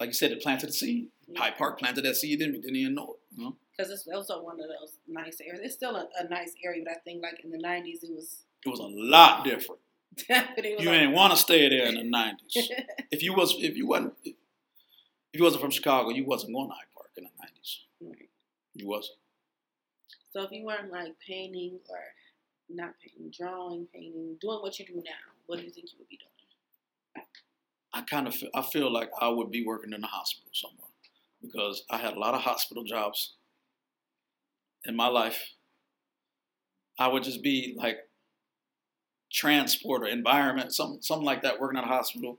[0.00, 1.08] like you said, it planted the seed.
[1.36, 3.36] Hyde Park planted that seed in me, didn't even know it.
[3.38, 5.60] You know, because it's also one of those nice areas.
[5.64, 8.42] It's still a, a nice area, but I think like in the '90s, it was.
[8.64, 9.80] It was a lot different.
[10.28, 12.70] but it was You ain't want to stay there in the nineties.
[13.10, 14.34] if you was if you wasn't if
[15.32, 17.80] you wasn't from Chicago, you wasn't going to Hyde Park in the nineties.
[18.00, 18.28] Right.
[18.74, 19.18] You wasn't.
[20.30, 21.98] So if you weren't like painting or
[22.68, 26.08] not painting, drawing, painting, doing what you do now, what do you think you would
[26.08, 26.30] be doing?
[27.92, 30.88] I kind of feel, I feel like I would be working in the hospital somewhere
[31.40, 33.34] because I had a lot of hospital jobs
[34.84, 35.54] in my life.
[36.98, 37.96] I would just be like
[39.36, 42.38] transport or environment, something something like that, working at a hospital,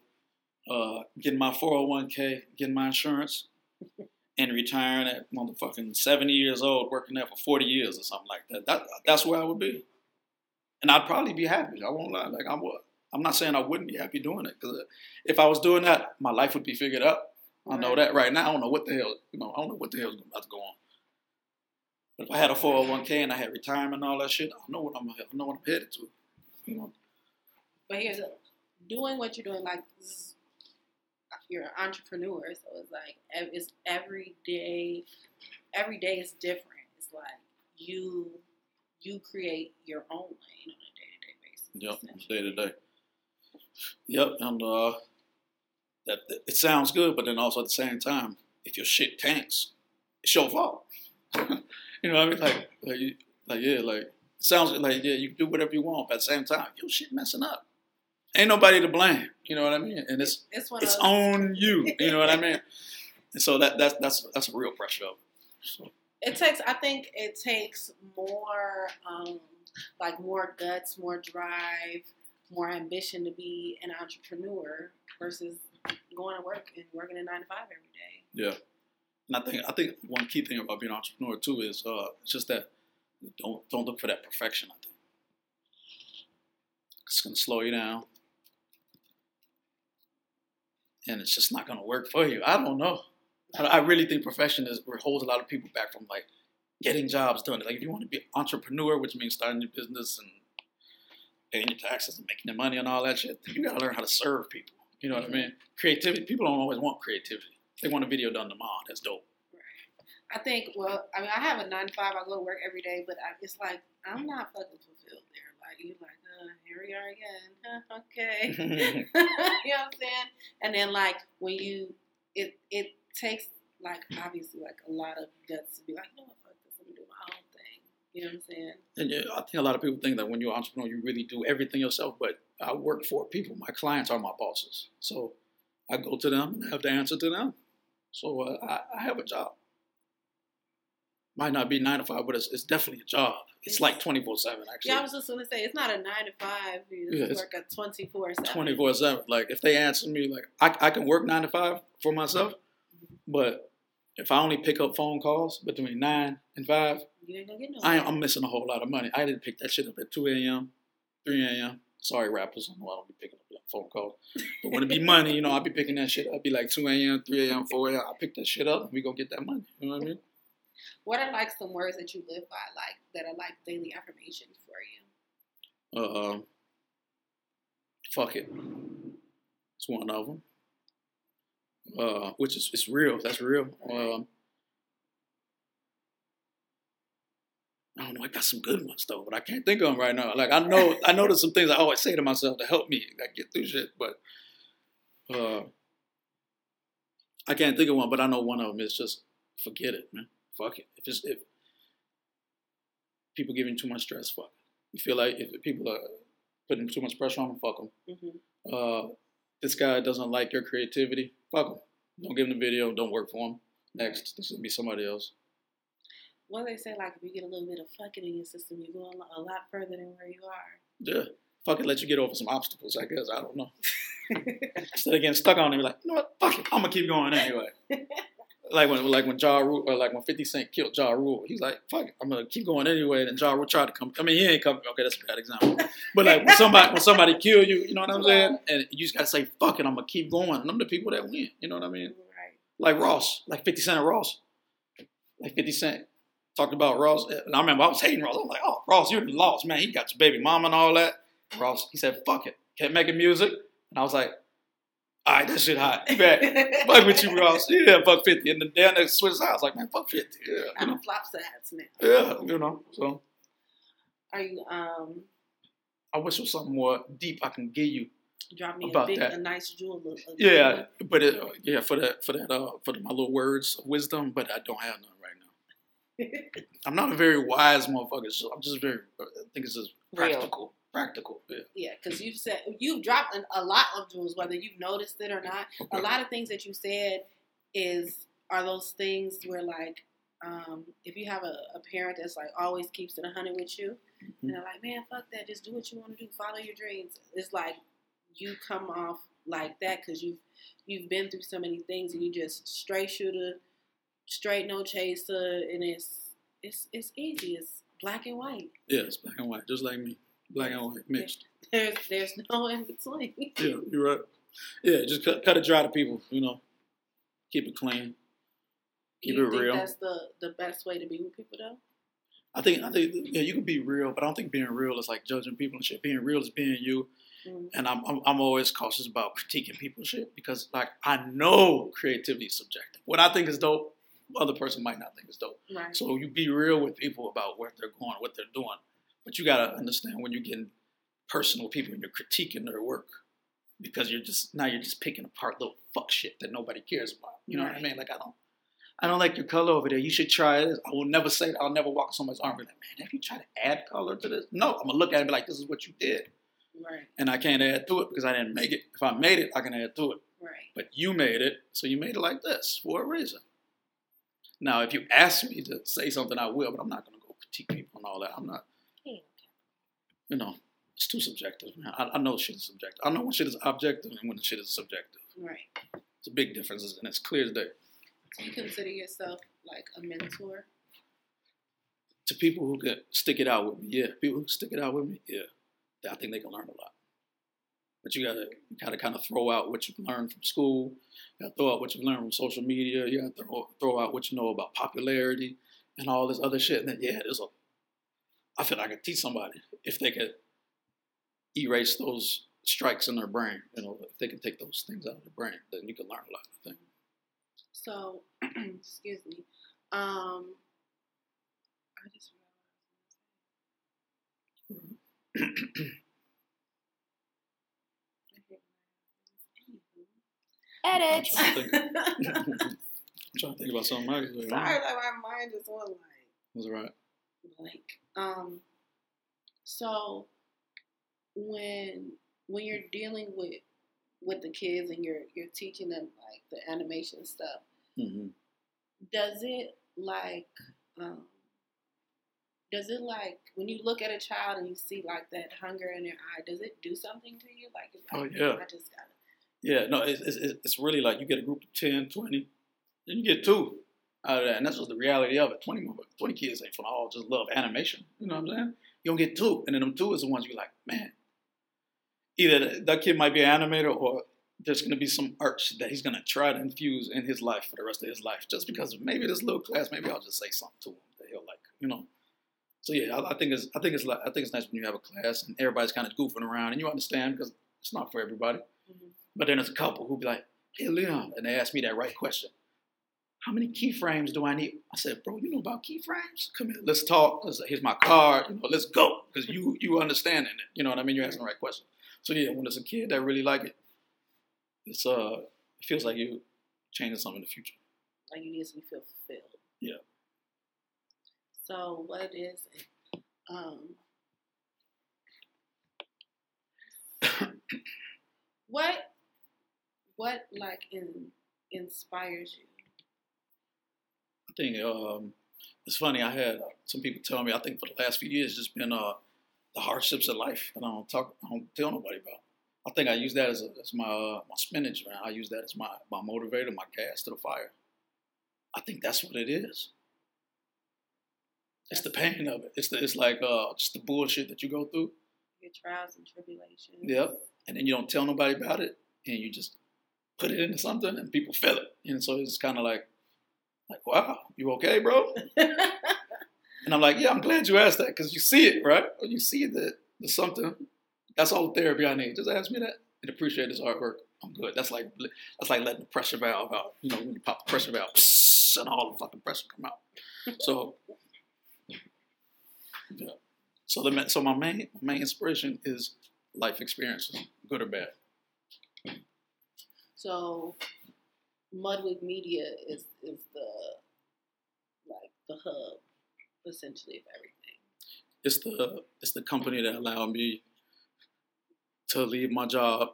[0.69, 3.47] uh, getting my 401k, getting my insurance,
[4.37, 8.41] and retiring at motherfucking 70 years old, working there for 40 years or something like
[8.49, 8.65] that.
[8.65, 9.85] That that's where I would be,
[10.81, 11.83] and I'd probably be happy.
[11.83, 12.79] I won't lie, like I would.
[13.13, 14.81] I'm not saying I wouldn't be happy doing it because
[15.23, 17.19] if I was doing that, my life would be figured out.
[17.69, 18.49] I know that right now.
[18.49, 20.43] I don't know what the hell, you know, I don't know what the hell's about
[20.43, 20.75] to go on.
[22.17, 24.65] But if I had a 401k and I had retirement and all that shit, I
[24.69, 26.09] know what I'm, I know what I'm headed to.
[26.67, 26.91] You know,
[27.89, 28.27] But here's a,
[28.89, 29.83] doing what you're doing, like
[31.49, 35.05] you're an entrepreneur, so it's like it's every day.
[35.73, 36.83] Every day is different.
[36.97, 37.39] It's like
[37.77, 38.31] you
[39.01, 41.69] you create your own lane on a day to day basis.
[41.73, 42.73] yep, day to day.
[44.07, 44.93] Yep, and uh,
[46.05, 49.19] that, that it sounds good, but then also at the same time, if your shit
[49.19, 49.71] tanks,
[50.21, 50.83] it's your fault.
[51.37, 52.39] you know what I mean?
[52.39, 52.99] Like, like,
[53.47, 54.13] like yeah, like it
[54.47, 57.11] sounds like yeah, you do whatever you want, but at the same time, your shit
[57.11, 57.65] messing up.
[58.35, 59.29] Ain't nobody to blame.
[59.45, 60.03] You know what I mean?
[60.07, 61.93] And it's It's it's on you.
[61.99, 62.59] You know what I mean?
[63.33, 65.05] And so that that's that's that's a real pressure.
[65.05, 65.17] it.
[65.61, 66.61] So it takes.
[66.65, 69.39] I think it takes more, um,
[69.99, 72.03] like more guts, more drive,
[72.51, 75.57] more ambition to be an entrepreneur versus
[76.15, 78.23] going to work and working a nine to five every day.
[78.33, 78.55] yeah,
[79.27, 82.07] and I think I think one key thing about being an entrepreneur too is uh,
[82.25, 82.71] just that
[83.37, 84.69] don't don't look for that perfection.
[84.71, 84.95] I think
[87.05, 88.03] it's gonna slow you down,
[91.07, 92.41] and it's just not gonna work for you.
[92.45, 93.01] I don't know.
[93.57, 96.25] I, really think perfection is holds a lot of people back from like
[96.81, 97.61] getting jobs done.
[97.65, 100.29] Like if you want to be an entrepreneur, which means starting your business and
[101.51, 104.01] paying your taxes and making your money and all that shit, you gotta learn how
[104.01, 104.75] to serve people.
[104.99, 105.53] You know what I mean?
[105.79, 106.25] Creativity.
[106.25, 107.57] People don't always want creativity.
[107.81, 108.79] They want a video done tomorrow.
[108.87, 109.25] That's dope.
[110.33, 110.71] I think.
[110.75, 112.13] Well, I mean, I have a nine to five.
[112.13, 115.51] I go to work every day, but I, it's like I'm not fucking fulfilled there.
[115.61, 117.51] Like you're like, uh, here we are again.
[117.63, 119.05] Huh, okay.
[119.65, 120.27] you know what I'm saying?
[120.61, 121.93] And then like when you,
[122.35, 123.45] it it takes
[123.81, 126.75] like obviously like a lot of guts to be like, no, fuck this.
[126.85, 127.79] Me do my own thing.
[128.13, 128.73] You know what I'm saying?
[128.97, 131.01] And yeah, I think a lot of people think that when you're an entrepreneur, you
[131.03, 132.15] really do everything yourself.
[132.19, 133.55] But I work for people.
[133.57, 134.89] My clients are my bosses.
[134.99, 135.33] So
[135.89, 137.53] I go to them and I have to answer to them.
[138.11, 139.53] So uh, I, I have a job.
[141.37, 143.35] Might not be nine to five, but it's, it's definitely a job.
[143.63, 144.91] It's like 24 7, actually.
[144.91, 146.81] Yeah, I was just gonna say it's not a nine to five.
[146.89, 148.51] You Yeah, it's work a twenty four seven.
[148.51, 149.23] 24 7.
[149.27, 152.53] Like, if they answer me, like, I, I can work nine to five for myself,
[153.27, 153.71] but
[154.15, 157.69] if I only pick up phone calls between nine and five, You ain't gonna get
[157.71, 157.79] no.
[157.83, 159.11] I, I'm missing a whole lot of money.
[159.13, 160.71] I didn't pick that shit up at 2 a.m.,
[161.25, 161.81] 3 a.m.
[161.99, 162.69] Sorry, rappers.
[162.73, 164.15] I know I don't be picking up that phone calls.
[164.63, 166.33] But when it be money, you know, I'll be picking that shit up.
[166.35, 168.01] I'll be like 2 a.m., 3 a.m., 4 a.m.
[168.07, 169.65] I'll pick that shit up and we go get that money.
[169.79, 170.19] You know what I mean?
[171.03, 174.57] What are like some words that you live by, like that are like daily affirmations
[174.65, 176.01] for you?
[176.01, 176.43] Uh, um,
[178.13, 178.51] fuck it.
[179.77, 180.41] It's one of them.
[181.97, 183.17] Uh, which is it's real.
[183.21, 183.67] That's real.
[183.89, 184.27] Um,
[187.99, 188.25] I don't know.
[188.25, 190.33] I got some good ones though, but I can't think of them right now.
[190.35, 192.89] Like I know, I know there's some things I always say to myself to help
[192.89, 194.19] me like get through shit, but
[195.33, 195.61] uh,
[197.47, 198.09] I can't think of one.
[198.09, 199.23] But I know one of them is just
[199.63, 200.27] forget it, man.
[200.57, 200.87] Fuck it.
[200.97, 201.39] If it's if
[203.35, 204.45] people giving too much stress, fuck.
[204.45, 204.51] It.
[204.93, 205.99] You feel like if people are
[206.67, 207.89] putting too much pressure on them, fuck them.
[208.09, 208.73] Mm-hmm.
[208.73, 209.13] Uh,
[209.61, 211.75] this guy doesn't like your creativity, fuck him.
[212.21, 212.91] Don't give him the video.
[212.93, 213.59] Don't work for him.
[213.93, 215.33] Next, this will be somebody else.
[216.51, 216.95] Do they say?
[216.97, 219.17] Like if you get a little bit of fucking in your system, you go a
[219.17, 220.79] lot, a lot further than where you are.
[220.99, 221.23] Yeah,
[221.65, 221.85] fuck it.
[221.85, 222.97] Let you get over some obstacles.
[222.99, 223.69] I guess I don't know.
[224.93, 226.35] Instead of getting stuck on it, be like, you know what?
[226.39, 226.65] Fuck it.
[226.71, 227.67] I'm gonna keep going anyway.
[228.71, 231.59] like when, like when Ja Rule, or like when Fifty Cent killed Ja Rule, he's
[231.59, 232.15] like, fuck it.
[232.21, 233.25] I'm gonna keep going anyway.
[233.25, 234.13] And Ja Rule tried to come.
[234.19, 234.77] I mean, he ain't come.
[234.77, 235.77] Okay, that's a bad example.
[236.15, 238.57] But like when somebody when somebody kill you, you know what I'm saying?
[238.67, 239.85] And you just gotta say, fuck it.
[239.85, 240.61] I'm gonna keep going.
[240.61, 241.49] And I'm the people that win.
[241.59, 242.07] You know what I mean?
[242.07, 242.53] Right.
[242.79, 244.39] like Ross, like 50 Cent and Ross.
[245.39, 246.05] Like 50 Cent
[246.55, 247.25] talked about Ross.
[247.29, 248.35] And I remember I was hating Ross.
[248.35, 249.79] I was like, oh, Ross, you're lost, man.
[249.79, 251.13] He got your baby mama and all that.
[251.59, 252.57] Ross, he said, fuck it.
[252.77, 253.51] Kept making music.
[253.91, 254.31] And I was like,
[255.27, 256.09] all right, that shit hot.
[256.09, 256.41] You back.
[256.87, 257.67] fuck with you, Ross.
[257.69, 258.49] Yeah, fuck 50.
[258.49, 259.61] And then down there switch sides.
[259.61, 260.27] I like, man, fuck 50.
[260.47, 260.95] Yeah, you I'm know.
[260.95, 261.83] a flop sides now.
[262.01, 262.83] Yeah, you know.
[262.93, 263.21] So
[264.33, 265.21] Are you um
[266.13, 268.07] I wish it was something more deep I can give you.
[268.57, 269.33] drop me a About big that.
[269.33, 270.01] a nice jewel?
[270.05, 273.75] A, a Yeah, but it, yeah, for that, for that, uh, for my little words
[273.79, 276.39] of wisdom, but I don't have none right now.
[276.85, 278.31] I'm not a very wise motherfucker.
[278.31, 278.99] So I'm just very.
[279.19, 280.29] I think it's just Real.
[280.31, 280.73] practical.
[280.97, 281.41] Practical.
[281.47, 281.57] Yeah.
[281.75, 285.31] Yeah, because you've said you've dropped an, a lot of jewels, whether you've noticed it
[285.31, 285.67] or not.
[285.81, 285.97] Okay.
[285.97, 287.21] A lot of things that you said
[287.73, 290.03] is are those things where like
[290.45, 293.77] um, if you have a, a parent that's like always keeps it a hundred with
[293.79, 296.57] you, and they're like, man, fuck that, just do what you want to do, follow
[296.57, 297.19] your dreams.
[297.33, 297.75] It's like
[298.35, 300.37] you come off like that because you've
[300.85, 303.53] you've been through so many things, and you just straight shooter,
[304.25, 306.31] straight no chaser, and it's
[306.61, 307.53] it's it's easy.
[307.53, 308.69] It's black and white.
[308.87, 310.17] Yeah, it's black and white, just like me.
[310.49, 311.45] Black and white mixed.
[311.71, 313.33] There's there's no in between.
[313.59, 314.19] Yeah, you're right.
[314.83, 316.21] Yeah, just cut, cut it dry to people.
[316.29, 316.61] You know,
[317.51, 318.15] keep it clean.
[319.21, 319.75] Keep you it think real.
[319.75, 321.77] that's the the best way to be with people though?
[322.55, 324.99] I think I think yeah, you can be real, but I don't think being real
[324.99, 326.01] is like judging people and shit.
[326.01, 327.07] Being real is being you.
[327.47, 327.69] Mm.
[327.75, 332.45] And I'm, I'm I'm always cautious about critiquing people's shit because like I know creativity
[332.45, 333.01] is subjective.
[333.05, 333.95] What I think is dope,
[334.39, 335.59] other person might not think is dope.
[335.75, 335.95] Right.
[335.95, 338.77] So you be real with people about where they're going, what they're doing.
[339.27, 340.67] But you gotta understand when you're getting
[341.27, 343.09] personal people and you're critiquing their work.
[343.81, 347.33] Because you're just now you're just picking apart little fuck shit that nobody cares about.
[347.45, 347.97] You know what I mean?
[347.97, 348.35] Like I don't
[349.01, 349.97] I don't like your color over there.
[349.97, 350.79] You should try this.
[350.87, 351.59] I will never say that.
[351.61, 354.15] I'll never walk somebody's arm and be like, man, have you tried to add color
[354.15, 354.45] to this?
[354.53, 356.29] No, I'm gonna look at it and be like, this is what you did.
[356.81, 357.07] Right.
[357.17, 358.83] And I can't add to it because I didn't make it.
[358.95, 360.19] If I made it, I can add to it.
[360.41, 360.71] Right.
[360.73, 363.41] But you made it, so you made it like this for a reason.
[364.61, 367.35] Now, if you ask me to say something, I will, but I'm not gonna go
[367.41, 368.31] critique people and all that.
[368.37, 368.63] I'm not,
[370.29, 370.55] you know,
[370.95, 371.69] it's too subjective.
[371.97, 372.99] I, I know shit is subjective.
[373.03, 375.21] I know when shit is objective and when shit is subjective.
[375.39, 375.59] Right.
[376.19, 377.67] It's a big difference, and it's clear as day.
[378.37, 380.65] Do you consider yourself like a mentor?
[382.27, 384.07] To people who can stick it out with me, yeah.
[384.19, 385.43] People who stick it out with me, yeah.
[386.09, 386.93] I think they can learn a lot.
[388.03, 390.93] But you gotta, you gotta kind of throw out what you've learned from school.
[391.39, 393.05] You gotta throw out what you've learned from social media.
[393.07, 395.57] You gotta throw, throw out what you know about popularity
[395.97, 396.79] and all this other shit.
[396.79, 397.45] And then, yeah, there's a.
[398.57, 400.31] I feel like I could teach somebody if they could
[401.55, 403.61] erase those strikes in their brain.
[403.75, 406.07] You know, if they can take those things out of their brain, then you can
[406.07, 406.47] learn a lot.
[406.47, 406.77] I think.
[407.71, 409.45] So, excuse me.
[409.91, 410.53] Um,
[411.97, 412.31] I just
[420.85, 421.07] Edit.
[421.11, 421.73] I'm trying to think,
[422.35, 422.77] I'm
[423.37, 424.09] trying to think about something.
[424.09, 424.25] I.
[424.25, 425.97] Sorry, like my mind just went like
[426.55, 426.91] Was right?
[427.57, 427.83] Blank.
[428.15, 428.59] Um,
[429.63, 430.27] so
[431.35, 432.11] when
[432.47, 433.55] when you're dealing with
[434.21, 437.61] with the kids and you're you're teaching them like the animation stuff,
[437.97, 438.27] hmm
[439.13, 440.47] does it like
[440.99, 441.19] um
[442.71, 445.91] does it like when you look at a child and you see like that hunger
[445.95, 448.53] in their eye does it do something to you like, Oh, like yeah.
[448.53, 449.13] i just gotta
[449.61, 452.47] Yeah, no, it's, it's, it's really like you get a group of 10, 20,
[453.07, 453.77] then you get two
[454.25, 454.57] out of that.
[454.57, 455.61] And that's just the reality of it.
[455.63, 455.87] 20,
[456.17, 458.03] 20 kids ain't gonna all just love animation.
[458.19, 458.73] You know what I'm saying?
[459.03, 459.63] You don't get two.
[459.67, 461.11] And then them two is the ones you're like, man,
[462.37, 464.23] either that- kid might be an animator or
[464.65, 467.41] there's going to be some art that he's going to try to infuse in his
[467.43, 468.47] life for the rest of his life.
[468.49, 471.45] Just because maybe this little class, maybe I'll just say something to him that he'll
[471.45, 472.05] like, you know.
[472.81, 474.75] So yeah, I, I think it's I think it's like I think it's nice when
[474.81, 477.51] you have a class and everybody's kind of goofing around and you understand because
[477.81, 478.59] it's not for everybody.
[478.89, 479.09] Mhm.
[479.35, 481.95] But then there's a couple who be like, "Hey, Leon," and they ask me that
[481.95, 482.49] right question:
[483.47, 486.39] "How many keyframes do I need?" I said, "Bro, you know about keyframes?
[486.57, 487.45] Come here, let's talk.
[487.45, 488.47] Let's, here's my card.
[488.49, 490.69] You know, let's go because you you understanding it.
[490.75, 491.15] You know what I mean?
[491.15, 491.85] You're asking the right question.
[492.23, 493.75] So yeah, when there's a kid that really like it,
[494.85, 495.37] it's uh,
[495.79, 496.41] it feels like you
[496.91, 497.75] changing something in the future.
[498.31, 500.01] like you need to feel fulfilled Yeah.
[501.67, 502.85] so what is it
[503.49, 503.79] um
[508.67, 508.95] what
[510.15, 511.27] what like in,
[511.71, 512.65] inspires you
[514.57, 515.33] I think um,
[515.85, 516.21] it's funny.
[516.21, 517.53] I had some people tell me.
[517.53, 519.13] I think for the last few years, it's just been uh,
[519.75, 522.41] the hardships of life that I don't talk, I don't tell nobody about.
[522.87, 525.17] I think I use that as, a, as my uh, my spinach, man.
[525.23, 527.71] I use that as my my motivator, my gas to the fire.
[528.75, 529.91] I think that's what it is.
[531.89, 532.71] It's the pain of it.
[532.75, 535.11] It's the, it's like uh, just the bullshit that you go through.
[535.61, 537.33] your trials and tribulations Yep.
[537.67, 539.75] And then you don't tell nobody about it, and you just
[540.39, 541.95] put it into something, and people feel it.
[542.05, 543.07] And so it's kind of like,
[543.89, 545.33] like, wow, you okay, bro?
[546.87, 549.03] And I'm like, yeah, I'm glad you asked that because you see it, right?
[549.19, 550.73] Or you see that there's something.
[551.35, 552.37] That's all the therapy I need.
[552.37, 554.19] Just ask me that and appreciate this artwork.
[554.41, 554.73] I'm good.
[554.73, 555.11] That's like
[555.59, 556.93] that's like letting the pressure valve out.
[557.01, 559.85] You know, when you pop the pressure valve, psst, and all the fucking pressure come
[559.85, 559.99] out.
[560.61, 560.95] So,
[563.13, 563.31] yeah.
[563.85, 566.15] So the so my main my main inspiration is
[566.55, 567.35] life experiences,
[567.69, 568.07] good or bad.
[570.15, 570.77] So,
[571.75, 573.67] Mudwing Media is is the
[575.09, 575.99] like the hub
[576.65, 577.77] essentially of everything.
[578.43, 580.61] it's the it's the company that allowed me
[582.09, 583.09] to leave my job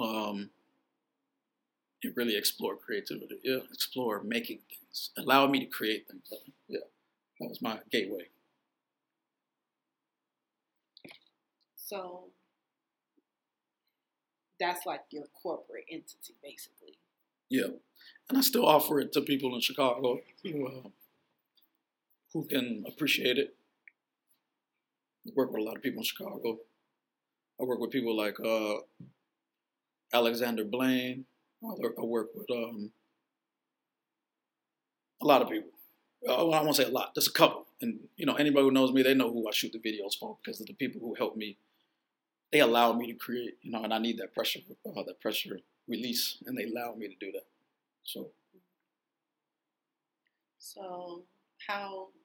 [0.00, 0.50] um,
[2.04, 3.40] and really explore creativity.
[3.42, 6.22] Yeah, explore making things, allowed me to create things.
[6.68, 6.80] Yeah,
[7.40, 8.28] that was my gateway.
[11.76, 12.30] So
[14.60, 16.98] that's like your corporate entity, basically.
[17.48, 17.68] Yeah,
[18.28, 20.88] and I still offer it to people in Chicago who uh,
[22.32, 23.54] who can appreciate it.
[25.26, 26.58] I work with a lot of people in Chicago.
[27.60, 28.76] I work with people like uh,
[30.12, 31.24] Alexander Blaine.
[31.62, 32.92] I work, with um,
[35.20, 35.70] a lot of people.
[36.26, 37.14] Uh, I won't say a lot.
[37.14, 39.72] There's a couple, and you know anybody who knows me, they know who I shoot
[39.72, 41.56] the videos for because of the people who help me.
[42.52, 45.58] They allow me to create, you know, and I need that pressure, uh, that pressure
[45.86, 47.44] release, and they allow me to do that.
[48.04, 48.30] So
[50.58, 51.24] So
[51.66, 52.18] how do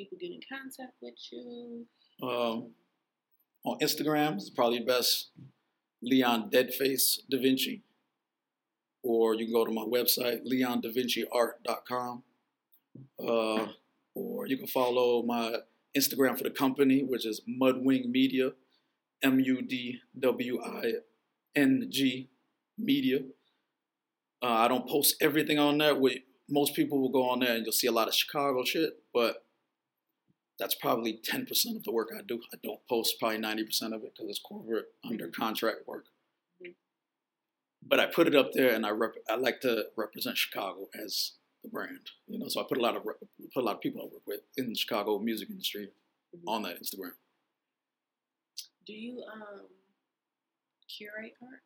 [0.00, 1.86] people get in contact with you?
[2.22, 2.72] um,
[3.64, 5.30] on Instagram is probably best
[6.02, 7.82] Leon Deadface Da Vinci,
[9.02, 12.22] or you can go to my website leondavinciart.com,
[13.26, 13.66] uh,
[14.14, 15.56] or you can follow my
[15.96, 18.52] Instagram for the company, which is Mudwing Media,
[19.22, 20.92] M U D W I
[21.54, 22.28] N G
[22.78, 23.20] Media.
[24.42, 25.94] Uh, I don't post everything on there.
[25.94, 29.02] We, most people will go on there and you'll see a lot of Chicago shit,
[29.12, 29.44] but
[30.58, 32.40] that's probably 10% of the work I do.
[32.52, 36.06] I don't post probably 90% of it because it's corporate under contract work.
[36.62, 36.74] Mhm.
[37.82, 41.32] But I put it up there and I rep- I like to represent Chicago as
[41.62, 42.10] the brand.
[42.26, 43.20] You know, so I put a lot of rep-
[43.54, 45.92] put a lot of people I work with in the Chicago music industry
[46.34, 46.42] Mhm.
[46.46, 47.14] on that Instagram.
[48.86, 49.68] Do you um
[50.88, 51.62] curate art?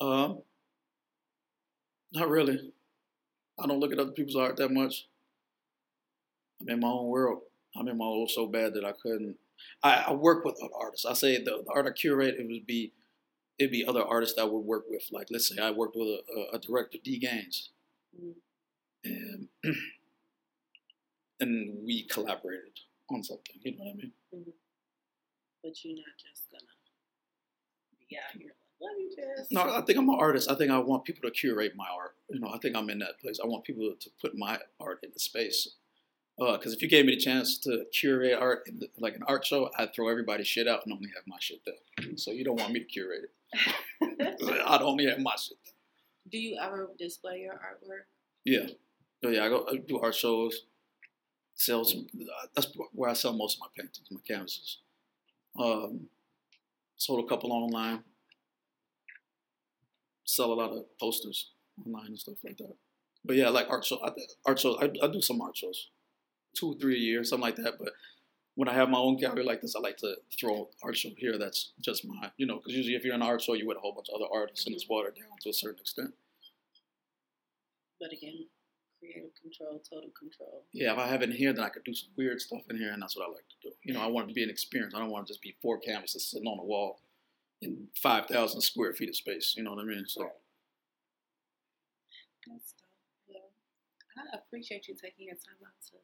[0.00, 0.42] Um,
[2.12, 2.72] not really.
[3.58, 5.06] I don't look at other people's art that much.
[6.60, 7.42] I'm in my own world.
[7.76, 9.36] I'm in my own so bad that I couldn't.
[9.82, 11.06] I, I work with other artists.
[11.06, 12.92] I say the, the art I curate, it would be,
[13.58, 15.04] it'd be other artists that I would work with.
[15.12, 17.70] Like let's say I worked with a, a, a director, D Gaines.
[18.20, 18.34] Mhm.
[19.04, 19.48] and
[21.40, 22.80] and we collaborated
[23.10, 23.56] on something.
[23.62, 24.12] You know what I mean?
[25.62, 26.64] But you're not just gonna
[28.08, 29.52] be out here like, let me just.
[29.52, 30.50] No, I think I'm an artist.
[30.50, 32.14] I think I want people to curate my art.
[32.30, 33.38] You know, I think I'm in that place.
[33.42, 35.68] I want people to put my art in the space.
[36.38, 39.44] Because if you gave me the chance to curate art, in the, like an art
[39.44, 42.16] show, I'd throw everybody's shit out and only have my shit there.
[42.16, 43.22] So you don't want me to curate
[43.52, 44.62] it.
[44.66, 45.74] I'd only have my shit there.
[46.30, 48.04] Do you ever display your artwork?
[48.44, 48.66] Yeah.
[49.24, 50.62] Oh, yeah, I go I do art shows,
[51.56, 52.06] sell some.
[52.20, 54.78] uh, That's where I sell most of my paintings, my canvases.
[55.58, 56.08] Um,
[56.96, 58.04] sold a couple online.
[60.28, 61.52] Sell a lot of posters
[61.82, 62.74] online and stuff like that.
[63.24, 64.10] But yeah, like art show, I,
[64.44, 64.76] art shows.
[64.78, 65.88] I, I do some art shows,
[66.54, 67.78] two or three a year, something like that.
[67.78, 67.92] But
[68.54, 71.38] when I have my own gallery like this, I like to throw art show here.
[71.38, 73.78] That's just my, you know, because usually if you're in an art show, you're with
[73.78, 76.12] a whole bunch of other artists, and it's watered down to a certain extent.
[77.98, 78.44] But again,
[79.00, 80.64] creative control, total control.
[80.74, 82.76] Yeah, if I have it in here, then I could do some weird stuff in
[82.76, 83.74] here, and that's what I like to do.
[83.82, 84.94] You know, I want it to be an experience.
[84.94, 87.00] I don't want to just be four canvases sitting on a wall
[87.60, 89.54] in 5,000 square feet of space.
[89.56, 90.04] You know what I mean?
[90.06, 90.22] So,
[92.46, 92.88] That's dope.
[93.28, 93.50] Well,
[94.32, 95.96] I appreciate you taking your time out to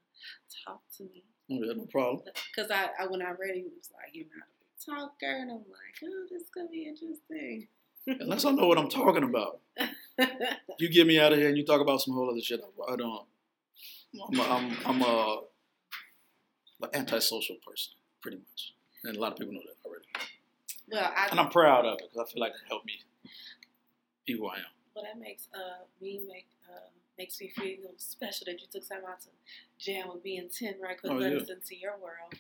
[0.65, 1.25] talk to me.
[1.49, 2.23] no, yeah, no problem.
[2.55, 5.37] Because I, I, when I read it, it was like, you're not a big talker.
[5.41, 7.69] And I'm like, oh, this is going to be interesting.
[8.07, 9.61] Unless I know what I'm talking about.
[10.79, 12.61] You get me out of here and you talk about some whole other shit.
[12.89, 13.27] I don't.
[14.33, 15.41] I'm a, I'm, I'm a,
[16.83, 18.75] an antisocial person, pretty much.
[19.05, 19.84] And a lot of people know that.
[20.91, 22.95] Well, I, And I'm proud of it because I feel like it helped me
[24.27, 24.63] be who I am.
[24.95, 29.01] well, that makes uh, me make uh, makes me feel special that you took time
[29.09, 29.29] out to
[29.79, 31.13] jam with me and Ten right quick.
[31.13, 31.39] Oh, let yeah.
[31.39, 32.35] us into your world.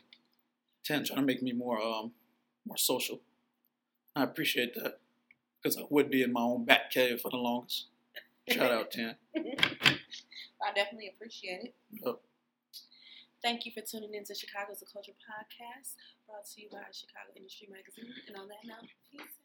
[0.84, 2.12] 10 trying to make me more um
[2.66, 3.20] more social.
[4.16, 4.98] I appreciate that
[5.62, 7.86] because I would be in my own back cave for the longest.
[8.48, 9.14] Shout out 10.
[9.36, 11.74] I definitely appreciate it.
[12.04, 12.20] Yep.
[13.44, 17.28] Thank you for tuning in to Chicago's a Culture podcast, brought to you by Chicago
[17.36, 18.08] Industry Magazine.
[18.24, 19.43] And on that note, peace.